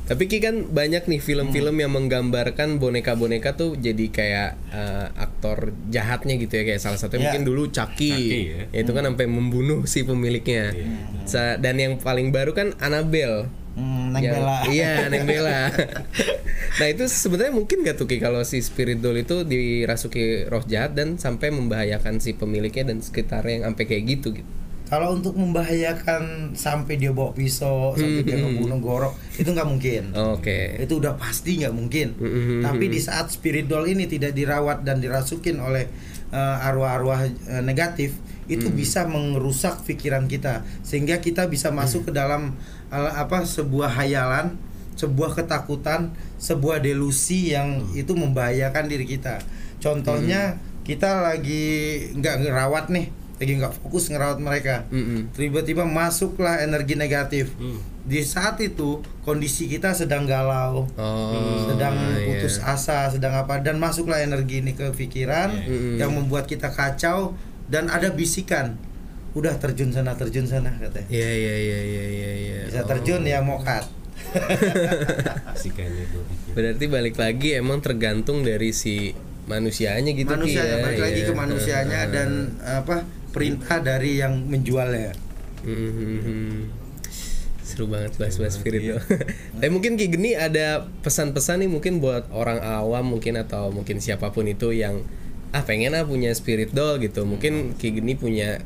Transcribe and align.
Tapi 0.00 0.26
Ki 0.26 0.42
kan 0.42 0.66
banyak 0.66 1.06
nih 1.06 1.20
film-film 1.20 1.76
yang 1.76 1.94
menggambarkan 1.94 2.82
boneka-boneka 2.82 3.54
tuh 3.54 3.78
jadi 3.78 4.10
kayak 4.10 4.50
eh, 4.68 5.06
aktor 5.14 5.70
jahatnya 5.86 6.34
gitu 6.34 6.50
ya 6.52 6.66
kayak 6.66 6.82
salah 6.82 6.98
satunya 6.98 7.20
Ya. 7.20 7.26
mungkin 7.30 7.46
dulu 7.46 7.70
Chucky. 7.70 8.10
Chucky, 8.10 8.40
ya. 8.50 8.82
Itu 8.82 8.90
kan 8.90 9.06
sampai 9.06 9.26
membunuh 9.26 9.84
si 9.84 10.02
pemiliknya. 10.02 10.74
Sa- 11.24 11.54
Dan 11.56 11.78
yang 11.78 11.92
paling 11.96 12.32
baru 12.32 12.50
kan 12.50 12.74
Annabelle. 12.78 13.46
Hmm, 13.72 14.04
Neng 14.10 14.22
Yang- 14.22 14.34
Bella 14.36 14.56
Iya, 14.66 14.92
Neng 15.06 15.24
Bella. 15.30 15.60
nah, 16.76 16.86
itu 16.86 17.04
sebenarnya 17.04 17.52
mungkin 17.52 17.82
gak 17.82 17.96
tuh 17.96 18.06
Ki 18.06 18.16
kalau 18.16 18.42
si 18.42 18.58
spirit 18.58 18.98
doll 18.98 19.16
itu 19.16 19.42
dirasuki 19.42 20.46
roh 20.46 20.62
jahat 20.62 20.92
dan 20.92 21.16
sampai 21.16 21.50
membahayakan 21.50 22.18
si 22.18 22.32
pemiliknya 22.32 22.88
dan 22.88 22.98
sekitarnya 22.98 23.52
yang 23.56 23.64
sampai 23.68 23.84
kayak 23.84 24.04
gitu 24.08 24.28
gitu. 24.34 24.48
kalau 24.86 25.14
untuk 25.14 25.34
membahayakan 25.34 26.22
sampai 26.52 26.96
dia 26.96 27.10
bawa 27.10 27.30
pisau 27.30 27.94
sampai 27.94 28.22
dia 28.22 28.36
ngebunuh 28.36 28.78
gorok 28.78 29.14
itu 29.34 29.46
nggak 29.46 29.68
mungkin 29.68 30.02
Oke. 30.34 30.78
itu 30.78 30.94
udah 30.96 31.14
pasti 31.14 31.58
nggak 31.58 31.70
mungkin 31.70 32.14
Mm-mm. 32.16 32.60
tapi 32.60 32.86
di 32.86 32.98
saat 32.98 33.30
spirit 33.30 33.66
doll 33.66 33.86
ini 33.86 34.04
tidak 34.04 34.32
dirawat 34.32 34.82
dan 34.82 34.98
dirasukin 34.98 35.58
oleh 35.58 35.86
eh, 36.28 36.66
arwah-arwah 36.66 37.20
eh, 37.22 37.62
negatif 37.62 38.18
itu 38.46 38.66
bisa 38.66 39.06
merusak 39.06 39.86
pikiran 39.86 40.26
kita 40.26 40.66
sehingga 40.82 41.22
kita 41.22 41.46
bisa 41.46 41.70
masuk 41.70 42.10
ke 42.10 42.12
dalam 42.12 42.58
apa 42.90 43.46
sebuah 43.46 43.90
hayalan 43.94 44.58
sebuah 44.98 45.32
ketakutan 45.32 46.12
sebuah 46.36 46.82
delusi 46.84 47.56
yang 47.56 47.88
itu 47.96 48.12
membahayakan 48.12 48.84
diri 48.84 49.08
kita. 49.08 49.40
Contohnya 49.80 50.60
kita 50.84 51.24
lagi 51.24 51.64
nggak 52.18 52.44
ngerawat 52.44 52.92
nih 52.92 53.08
lagi 53.40 53.52
nggak 53.56 53.72
fokus 53.80 54.12
ngerawat 54.12 54.36
mereka. 54.36 54.84
Mm-mm. 54.92 55.32
tiba-tiba 55.32 55.88
masuklah 55.88 56.60
energi 56.60 56.92
negatif. 56.92 57.56
Di 58.04 58.20
saat 58.20 58.60
itu 58.60 59.00
kondisi 59.24 59.64
kita 59.64 59.96
sedang 59.96 60.28
galau 60.28 60.84
Oh, 61.00 61.64
sedang 61.64 61.96
iya. 61.96 62.26
putus 62.28 62.60
asa 62.60 63.08
sedang 63.08 63.32
apa 63.32 63.64
dan 63.64 63.80
masuklah 63.80 64.20
energi 64.20 64.60
ini 64.60 64.76
ke 64.76 64.92
pikiran 64.92 65.48
Mm-mm. 65.56 65.96
yang 65.96 66.12
membuat 66.12 66.44
kita 66.44 66.68
kacau 66.68 67.32
dan 67.72 67.88
ada 67.88 68.12
bisikan 68.12 68.76
udah 69.32 69.54
terjun 69.56 69.90
sana 69.90 70.12
terjun 70.12 70.44
sana 70.44 70.70
katanya 70.72 71.06
Iya 71.06 71.30
iya 71.30 71.54
iya 71.56 71.78
iya 71.80 72.04
iya. 72.04 72.30
iya. 72.36 72.58
bisa 72.66 72.82
Oh. 72.82 72.88
terjun 72.88 73.22
ya 73.22 73.38
mokat 73.40 73.84
Asikannya 75.50 76.04
gue 76.06 76.22
pikir 76.24 76.52
Berarti 76.52 76.84
balik 76.86 77.16
lagi 77.16 77.48
emang 77.52 77.78
tergantung 77.78 78.42
dari 78.42 78.70
si 78.70 79.14
manusianya 79.46 80.10
gitu 80.12 80.28
Ki, 80.28 80.36
manusianya 80.36 80.76
ya. 80.76 80.84
balik 80.84 81.00
lagi 81.00 81.20
Iya. 81.20 81.26
ke 81.26 81.34
manusianya 81.34 82.00
dan 82.08 82.30
apa 82.60 82.96
perintah 83.30 83.78
dari 83.78 84.18
yang 84.18 84.44
menjualnya 84.44 85.14
Mhm. 85.60 86.72
Seru 87.62 87.86
banget 87.86 88.16
bahas-bahas 88.16 88.56
spirit 88.56 88.82
doll. 88.82 89.02
Tapi 89.54 89.68
mungkin 89.68 89.94
Ki 89.94 90.08
Geni 90.08 90.32
ada 90.32 90.88
pesan-pesan 91.00 91.60
nih 91.60 91.70
mungkin 91.70 92.00
buat 92.00 92.26
orang 92.30 92.58
awam 92.58 93.14
mungkin 93.14 93.36
atau 93.36 93.68
mungkin 93.68 94.00
siapa 94.00 94.32
pun 94.32 94.42
itu 94.44 94.72
yang 94.72 95.04
ah 95.50 95.60
pengen 95.60 95.92
ah 95.92 96.02
punya 96.02 96.32
spirit 96.32 96.72
doll 96.72 96.98
gitu. 96.98 97.22
Mungkin 97.22 97.76
Ki 97.76 97.92
Geni 97.92 98.16
punya 98.16 98.58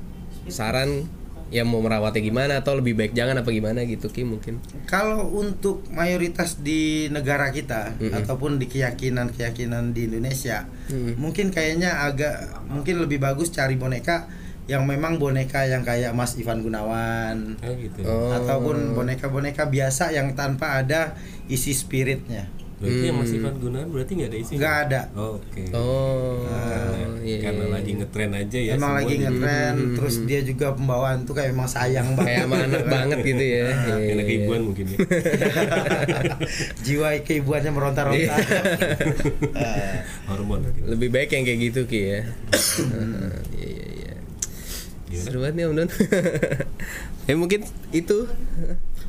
saran 0.47 1.07
yang 1.49 1.65
mau 1.65 1.79
merawatnya 1.79 2.19
gimana 2.21 2.59
atau 2.59 2.75
lebih 2.75 2.95
baik 2.95 3.13
jangan 3.13 3.39
apa 3.39 3.49
gimana 3.49 3.85
gitu 3.85 4.09
Ki 4.09 4.25
mungkin. 4.25 4.59
Kalau 4.85 5.29
untuk 5.31 5.87
mayoritas 5.89 6.59
di 6.59 7.07
negara 7.09 7.49
kita 7.49 7.95
ataupun 8.13 8.57
di 8.57 8.67
keyakinan-keyakinan 8.67 9.93
di 9.93 10.09
Indonesia, 10.09 10.67
Mm. 10.85 11.15
mungkin 11.17 11.47
kayaknya 11.49 12.03
agak 12.03 12.35
mungkin 12.67 12.99
lebih 12.99 13.17
bagus 13.17 13.49
cari 13.49 13.73
boneka 13.75 14.27
yang 14.65 14.83
memang 14.83 15.17
boneka 15.17 15.63
yang 15.63 15.81
kayak 15.81 16.11
Mas 16.11 16.35
Ivan 16.35 16.61
Gunawan 16.61 17.61
Oh 17.61 17.73
gitu 17.75 18.01
Oh. 18.03 18.33
ataupun 18.33 18.93
boneka-boneka 18.93 19.69
biasa 19.69 20.11
yang 20.11 20.33
tanpa 20.33 20.81
ada 20.81 21.15
isi 21.47 21.71
spiritnya. 21.71 22.49
Berarti 22.85 23.07
yang 23.09 23.17
Mas 23.17 23.33
Ivan 23.33 23.55
Gunawan 23.57 23.89
berarti 23.89 24.13
nggak 24.15 24.29
ada 24.29 24.39
isinya? 24.39 24.59
Nggak 24.61 24.77
ada. 24.85 25.01
Oke 25.17 25.63
Oh. 25.73 26.45
Karena, 26.45 26.99
iya, 27.25 27.39
karena 27.41 27.65
iya, 27.65 27.73
lagi 27.73 27.91
iya. 27.91 27.99
ngetren 28.05 28.33
aja 28.37 28.59
ya 28.61 28.73
emang 28.77 28.93
lagi 28.93 29.15
ngetren, 29.17 29.75
terus 29.97 30.15
dia 30.29 30.41
juga 30.45 30.67
pembawaan 30.77 31.25
tuh 31.25 31.33
kayak 31.33 31.51
emang 31.51 31.65
sayang 31.65 32.13
banget. 32.17 32.29
kayak 32.29 32.45
sama 32.45 32.57
anak 32.61 32.85
banget 32.87 33.19
gitu 33.25 33.45
ya. 33.45 33.65
Iya, 33.65 34.13
Anak 34.13 34.27
iya. 34.29 34.37
ibuan 34.39 34.61
mungkin 34.63 34.85
ya 34.87 34.99
Jiwa 36.85 37.09
keibuannya 37.21 37.71
meronta-ronta. 37.73 38.35
Eh, 39.57 39.95
Hormon 40.29 40.61
mungkin 40.63 40.83
Lebih 40.85 41.09
baik 41.11 41.33
yang 41.33 41.45
kayak 41.45 41.61
gitu 41.65 41.81
Ki 41.89 42.01
ya. 42.05 42.21
Iya 43.55 43.65
iya 43.65 44.15
iya. 45.09 45.21
Seru 45.21 45.41
banget 45.41 45.55
nih 45.57 45.65
Om 45.67 45.75
Don. 45.79 45.89
ya 47.25 47.35
mungkin 47.35 47.61
itu. 47.91 48.29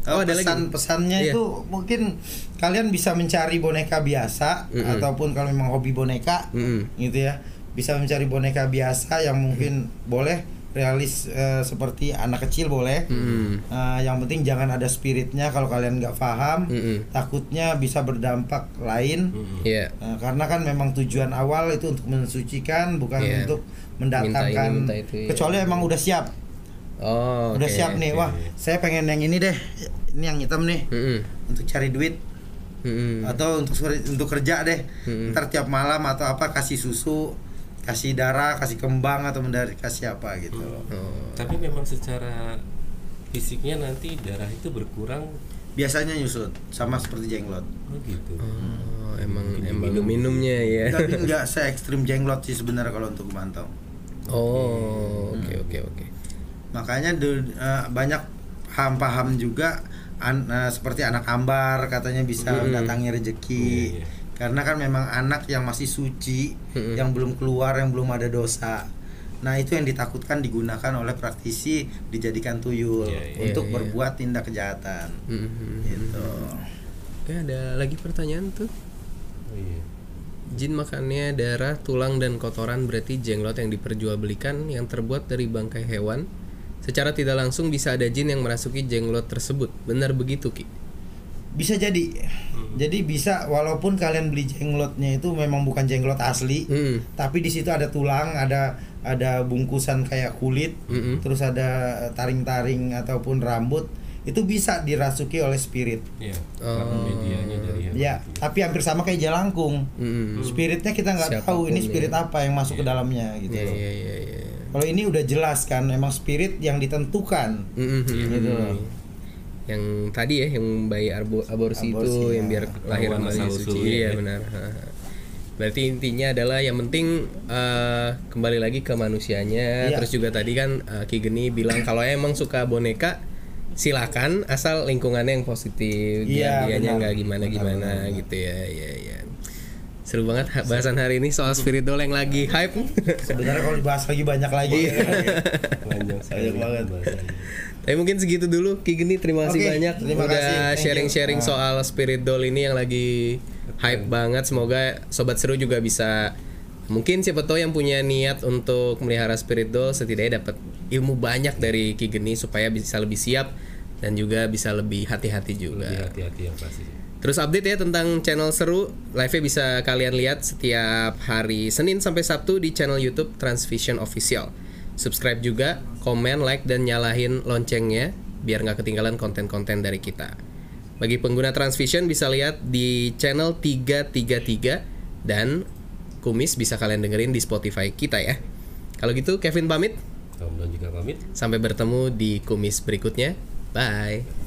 Oh, 0.08 0.20
ada 0.20 0.30
lagi. 0.30 0.42
pesan-pesannya 0.42 1.20
Iya. 1.20 1.32
itu 1.32 1.44
mungkin 1.66 2.22
kalian 2.56 2.90
bisa 2.90 3.12
mencari 3.12 3.58
boneka 3.58 4.00
biasa 4.00 4.70
Mm-mm. 4.70 4.94
ataupun 4.94 5.32
kalau 5.32 5.50
memang 5.50 5.70
hobi 5.70 5.92
boneka 5.92 6.50
Mm-mm. 6.52 6.86
gitu 6.96 7.26
ya 7.26 7.42
bisa 7.72 7.94
mencari 7.94 8.26
boneka 8.26 8.68
biasa 8.68 9.20
yang 9.22 9.36
mungkin 9.36 9.74
boleh 10.06 10.46
realis 10.72 11.26
eh, 11.28 11.60
seperti 11.62 12.12
anak 12.12 12.46
kecil 12.46 12.68
boleh 12.68 13.08
Mm-mm. 13.08 13.64
Eh, 13.66 14.00
yang 14.02 14.20
penting 14.20 14.44
jangan 14.44 14.70
ada 14.70 14.86
spiritnya 14.86 15.50
kalau 15.50 15.66
kalian 15.66 15.98
nggak 15.98 16.14
paham 16.14 16.68
Mm-mm. 16.68 17.10
takutnya 17.10 17.74
bisa 17.76 18.02
berdampak 18.02 18.68
lain 18.78 19.34
Iya. 19.62 19.90
Eh, 19.90 20.16
karena 20.18 20.46
kan 20.46 20.62
memang 20.62 20.94
tujuan 20.94 21.32
awal 21.32 21.72
itu 21.72 21.90
untuk 21.90 22.06
mensucikan 22.06 22.96
bukan 22.96 23.20
Iya. 23.20 23.38
untuk 23.44 23.64
mendatangkan 23.96 24.68
ini, 24.68 24.78
minta 24.78 24.94
itu, 24.94 25.14
iya. 25.18 25.28
kecuali 25.30 25.56
emang 25.58 25.80
udah 25.82 25.98
siap 25.98 26.28
Oh. 26.96 27.52
udah 27.52 27.64
oke. 27.64 27.76
siap 27.76 27.96
nih 27.96 28.12
wah 28.12 28.28
saya 28.54 28.80
pengen 28.80 29.04
yang 29.04 29.20
ini 29.22 29.36
deh 29.38 29.52
ini 30.16 30.26
yang 30.26 30.38
hitam 30.38 30.64
nih 30.64 30.88
Mm-mm. 30.88 31.18
untuk 31.48 31.64
cari 31.66 31.90
duit 31.90 32.16
Mm-mm. 32.82 33.26
atau 33.26 33.60
untuk 33.60 33.76
untuk 34.08 34.28
kerja 34.30 34.62
deh 34.62 34.80
Mm-mm. 35.04 35.32
ntar 35.32 35.48
tiap 35.48 35.68
malam 35.68 36.02
atau 36.02 36.26
apa 36.26 36.50
kasih 36.50 36.76
susu 36.76 37.36
kasih 37.82 38.14
darah 38.14 38.56
kasih 38.56 38.76
kembang 38.76 39.24
atau 39.24 39.40
mendari 39.40 39.76
kasih 39.76 40.12
apa 40.12 40.40
gitu 40.40 40.58
loh 40.58 40.82
Oh. 40.88 41.30
Tapi 41.34 41.58
memang 41.58 41.84
secara 41.84 42.56
fisiknya 43.28 43.78
nanti 43.78 44.16
darah 44.18 44.48
itu 44.48 44.70
berkurang 44.70 45.28
biasanya 45.74 46.16
nyusut 46.16 46.56
sama 46.70 46.96
seperti 46.96 47.28
jenglot 47.30 47.68
Oh 47.86 48.00
gitu 48.02 48.34
Oh, 48.36 49.14
emang 49.18 49.44
Mungkin 49.46 49.68
emang 49.68 49.92
diminum. 49.92 50.06
minumnya 50.34 50.58
ya. 50.58 50.86
tapi 50.90 51.14
nggak 51.24 51.44
se 51.44 51.62
ekstrim 51.64 52.04
jenglot 52.04 52.42
sih 52.42 52.56
sebenarnya 52.56 52.90
kalau 52.90 53.08
untuk 53.08 53.28
memantau 53.28 53.68
Oh, 54.26 55.30
oke 55.32 55.46
Hmm. 55.46 55.62
oke 55.62 55.78
oke. 55.86 56.06
makanya 56.72 57.14
de- 57.14 57.46
eh, 57.52 57.84
banyak 57.88 58.20
paham-paham 58.68 59.38
juga 59.38 59.80
an- 60.20 60.48
eh, 60.48 60.70
seperti 60.70 61.02
anak 61.02 61.26
ambar 61.26 61.88
katanya 61.88 62.22
bisa 62.22 62.52
mendatangi 62.52 63.08
rezeki. 63.12 63.68
Iya, 63.92 64.02
iya. 64.02 64.06
Karena 64.36 64.62
kan 64.62 64.76
memang 64.76 65.08
anak 65.08 65.48
yang 65.48 65.64
masih 65.64 65.88
suci, 65.88 66.52
yang 66.76 67.16
belum 67.16 67.40
keluar, 67.40 67.80
yang 67.80 67.90
belum 67.90 68.12
ada 68.12 68.28
dosa. 68.28 68.84
Nah, 69.40 69.56
itu 69.56 69.74
yang 69.74 69.84
ditakutkan 69.84 70.40
digunakan 70.40 70.92
oleh 70.92 71.14
praktisi 71.14 71.84
dijadikan 72.10 72.60
tuyul 72.60 73.08
Iya, 73.08 73.22
iya. 73.32 73.40
untuk 73.46 73.64
Iya, 73.64 73.72
iya. 73.72 73.76
berbuat 73.80 74.12
tindak 74.16 74.44
kejahatan. 74.46 75.08
Mhm. 75.28 75.72
Gitu. 75.84 76.28
Oke, 77.24 77.32
ada 77.32 77.76
lagi 77.76 77.96
pertanyaan 77.96 78.52
tuh. 78.52 78.68
Oh, 78.68 79.56
iya. 79.56 79.80
Jin 80.52 80.76
makannya 80.76 81.32
darah, 81.32 81.80
tulang 81.80 82.20
dan 82.20 82.36
kotoran 82.36 82.86
berarti 82.86 83.18
jenglot 83.18 83.56
yang 83.56 83.72
diperjualbelikan 83.72 84.68
yang 84.68 84.86
terbuat 84.86 85.26
dari 85.26 85.48
bangkai 85.48 85.88
hewan. 85.88 86.28
Secara 86.86 87.12
tidak 87.12 87.36
langsung 87.36 87.74
bisa 87.74 87.98
ada 87.98 88.06
jin 88.06 88.30
yang 88.30 88.46
merasuki 88.46 88.86
jenglot 88.86 89.26
tersebut. 89.26 89.74
Benar 89.84 90.14
begitu, 90.14 90.54
Ki? 90.54 90.70
Bisa 91.56 91.76
jadi. 91.76 92.14
Jadi 92.76 93.08
bisa 93.08 93.48
walaupun 93.48 93.96
kalian 93.96 94.28
beli 94.30 94.44
jenglotnya 94.44 95.16
itu 95.16 95.32
memang 95.32 95.64
bukan 95.64 95.88
jenglot 95.88 96.20
asli, 96.20 96.68
Hmm. 96.68 97.00
tapi 97.16 97.40
di 97.40 97.48
situ 97.48 97.72
ada 97.72 97.88
tulang, 97.88 98.36
ada 98.36 98.76
ada 99.06 99.40
bungkusan 99.42 100.04
kayak 100.04 100.36
kulit, 100.42 100.76
Mm-mm. 100.92 101.22
terus 101.24 101.40
ada 101.40 101.96
taring-taring 102.12 102.92
ataupun 102.98 103.38
rambut, 103.40 103.86
itu 104.26 104.42
bisa 104.44 104.82
dirasuki 104.82 105.40
oleh 105.40 105.56
spirit. 105.56 106.02
Iya. 106.18 106.36
Oh. 106.60 107.06
Medianya 107.08 107.58
dari 107.62 107.82
hewan. 107.86 107.96
Ya, 107.96 108.14
tapi 108.36 108.66
hampir 108.66 108.82
sama 108.82 109.06
kayak 109.06 109.22
jelangkung. 109.22 109.86
Mm-mm. 109.96 110.42
Spiritnya 110.42 110.92
kita 110.92 111.16
nggak 111.16 111.46
tahu 111.46 111.70
ini 111.70 111.80
spirit 111.80 112.10
ya. 112.12 112.26
apa 112.28 112.44
yang 112.44 112.58
masuk 112.58 112.82
ke 112.82 112.84
dalamnya 112.84 113.38
gitu. 113.40 113.56
Iya, 113.56 113.64
loh. 113.64 113.76
iya, 113.78 113.92
iya, 113.94 114.16
iya. 114.20 114.35
Kalau 114.76 114.86
ini 114.92 115.08
udah 115.08 115.24
jelas 115.24 115.64
kan, 115.64 115.88
memang 115.88 116.12
spirit 116.12 116.60
yang 116.60 116.84
ditentukan. 116.84 117.64
Mm-mm. 117.80 118.04
Gitu 118.04 118.50
loh. 118.52 118.76
Yang 119.72 119.84
tadi 120.12 120.44
ya, 120.44 120.48
yang 120.52 120.92
bayi 120.92 121.16
arbo- 121.16 121.48
aborsi, 121.48 121.96
itu, 121.96 122.04
Aborsi, 122.04 122.20
ya. 122.28 122.32
yang 122.36 122.46
biar 122.52 122.64
lahir 122.84 123.08
kembali 123.16 123.40
suci. 123.56 123.80
Iya, 123.80 123.96
ya. 124.04 124.10
benar. 124.20 124.40
Berarti 125.56 125.82
intinya 125.88 126.36
adalah 126.36 126.60
yang 126.60 126.76
penting 126.76 127.32
eh, 127.48 128.10
kembali 128.28 128.60
lagi 128.60 128.84
ke 128.84 128.92
manusianya. 129.00 129.88
Iya. 129.88 129.96
Terus 130.04 130.12
juga 130.12 130.36
tadi 130.36 130.52
kan 130.52 130.84
eh, 130.84 131.04
Ki 131.08 131.24
Geni 131.24 131.48
bilang 131.56 131.80
kalau 131.88 132.04
emang 132.04 132.36
suka 132.36 132.68
boneka 132.68 133.24
silakan 133.80 134.44
asal 134.52 134.84
lingkungannya 134.88 135.40
yang 135.40 135.48
positif, 135.48 136.28
Iya, 136.28 136.68
dianya 136.68 137.00
nggak 137.00 137.14
gimana-gimana 137.16 138.12
gitu 138.12 138.36
ya. 138.36 138.60
Iya, 138.68 138.92
iya. 139.00 139.18
Seru 140.06 140.22
banget 140.24 140.46
ha- 140.50 140.62
bahasan 140.64 140.96
hari 140.96 141.18
ini 141.18 141.30
soal 141.30 141.52
spirit 141.52 141.82
doll 141.82 141.98
yang 141.98 142.14
lagi 142.14 142.46
hype. 142.46 142.78
Sebenarnya 143.20 143.60
kalau 143.60 143.76
dibahas 143.76 144.06
lagi 144.06 144.22
banyak 144.22 144.52
lagi. 144.52 144.82
Iya. 144.86 145.02
Banyak 145.84 146.56
banget. 146.56 146.86
Tapi 147.82 147.96
mungkin 147.96 148.18
segitu 148.18 148.46
dulu 148.46 148.82
Ki 148.82 148.94
Geni 148.96 149.18
terima 149.18 149.46
kasih 149.46 149.60
Oke, 149.60 149.70
banyak 149.72 149.96
terima 150.00 150.26
kasih. 150.26 150.38
udah 150.38 150.74
sharing-sharing 150.76 151.40
Ah. 151.40 151.46
soal 151.46 151.76
Spirit 151.82 152.22
Doll 152.22 152.46
ini 152.46 152.66
yang 152.66 152.74
lagi 152.74 153.38
hype 153.80 154.06
banget. 154.06 154.46
Semoga 154.46 155.02
sobat 155.10 155.38
seru 155.38 155.54
juga 155.54 155.78
bisa 155.78 156.34
mungkin 156.86 157.22
siapa 157.22 157.42
tahu 157.42 157.58
yang 157.58 157.70
punya 157.72 158.02
niat 158.02 158.42
untuk 158.42 159.02
melihara 159.02 159.34
Spirit 159.34 159.70
Doll 159.70 159.90
setidaknya 159.92 160.38
dapat 160.40 160.58
ilmu 160.88 161.14
banyak 161.16 161.58
dari 161.58 161.94
Ki 161.94 162.10
Geni 162.10 162.34
supaya 162.34 162.70
bisa 162.70 162.98
lebih 162.98 163.18
siap 163.18 163.54
dan 164.00 164.14
juga 164.14 164.46
bisa 164.46 164.70
lebih 164.70 165.06
hati-hati 165.06 165.54
juga. 165.56 165.86
Lebih 165.86 166.06
hati-hati 166.06 166.42
yang 166.44 166.54
pasti. 166.56 166.86
Terus 167.26 167.42
update 167.42 167.74
ya 167.74 167.78
tentang 167.82 168.22
channel 168.22 168.54
seru. 168.54 168.94
Live-nya 169.18 169.42
bisa 169.42 169.66
kalian 169.82 170.14
lihat 170.14 170.46
setiap 170.46 171.18
hari 171.26 171.74
Senin 171.74 171.98
sampai 171.98 172.22
Sabtu 172.22 172.62
di 172.62 172.70
channel 172.70 173.02
YouTube 173.02 173.34
Transvision 173.42 173.98
Official. 173.98 174.54
Subscribe 174.94 175.42
juga, 175.42 175.82
komen, 176.06 176.46
like, 176.46 176.70
dan 176.70 176.86
nyalahin 176.86 177.42
loncengnya 177.42 178.14
Biar 178.46 178.62
nggak 178.62 178.86
ketinggalan 178.86 179.18
konten-konten 179.18 179.82
dari 179.82 179.98
kita. 179.98 180.38
Bagi 181.02 181.18
pengguna 181.18 181.50
Transvision 181.50 182.06
bisa 182.06 182.30
lihat 182.30 182.62
di 182.62 183.18
channel 183.18 183.58
333 183.58 185.26
Dan 185.26 185.66
Kumis 186.22 186.54
bisa 186.62 186.78
kalian 186.78 187.02
dengerin 187.02 187.34
di 187.34 187.42
Spotify 187.42 187.90
kita 187.90 188.22
ya. 188.22 188.38
Kalau 189.02 189.18
gitu 189.18 189.42
Kevin 189.42 189.66
pamit. 189.66 189.98
Kamu 190.38 190.62
dan 190.62 190.70
juga 190.70 190.94
pamit. 190.94 191.18
Sampai 191.34 191.58
bertemu 191.58 192.14
di 192.14 192.38
Kumis 192.46 192.86
berikutnya. 192.86 193.34
Bye 193.74 194.45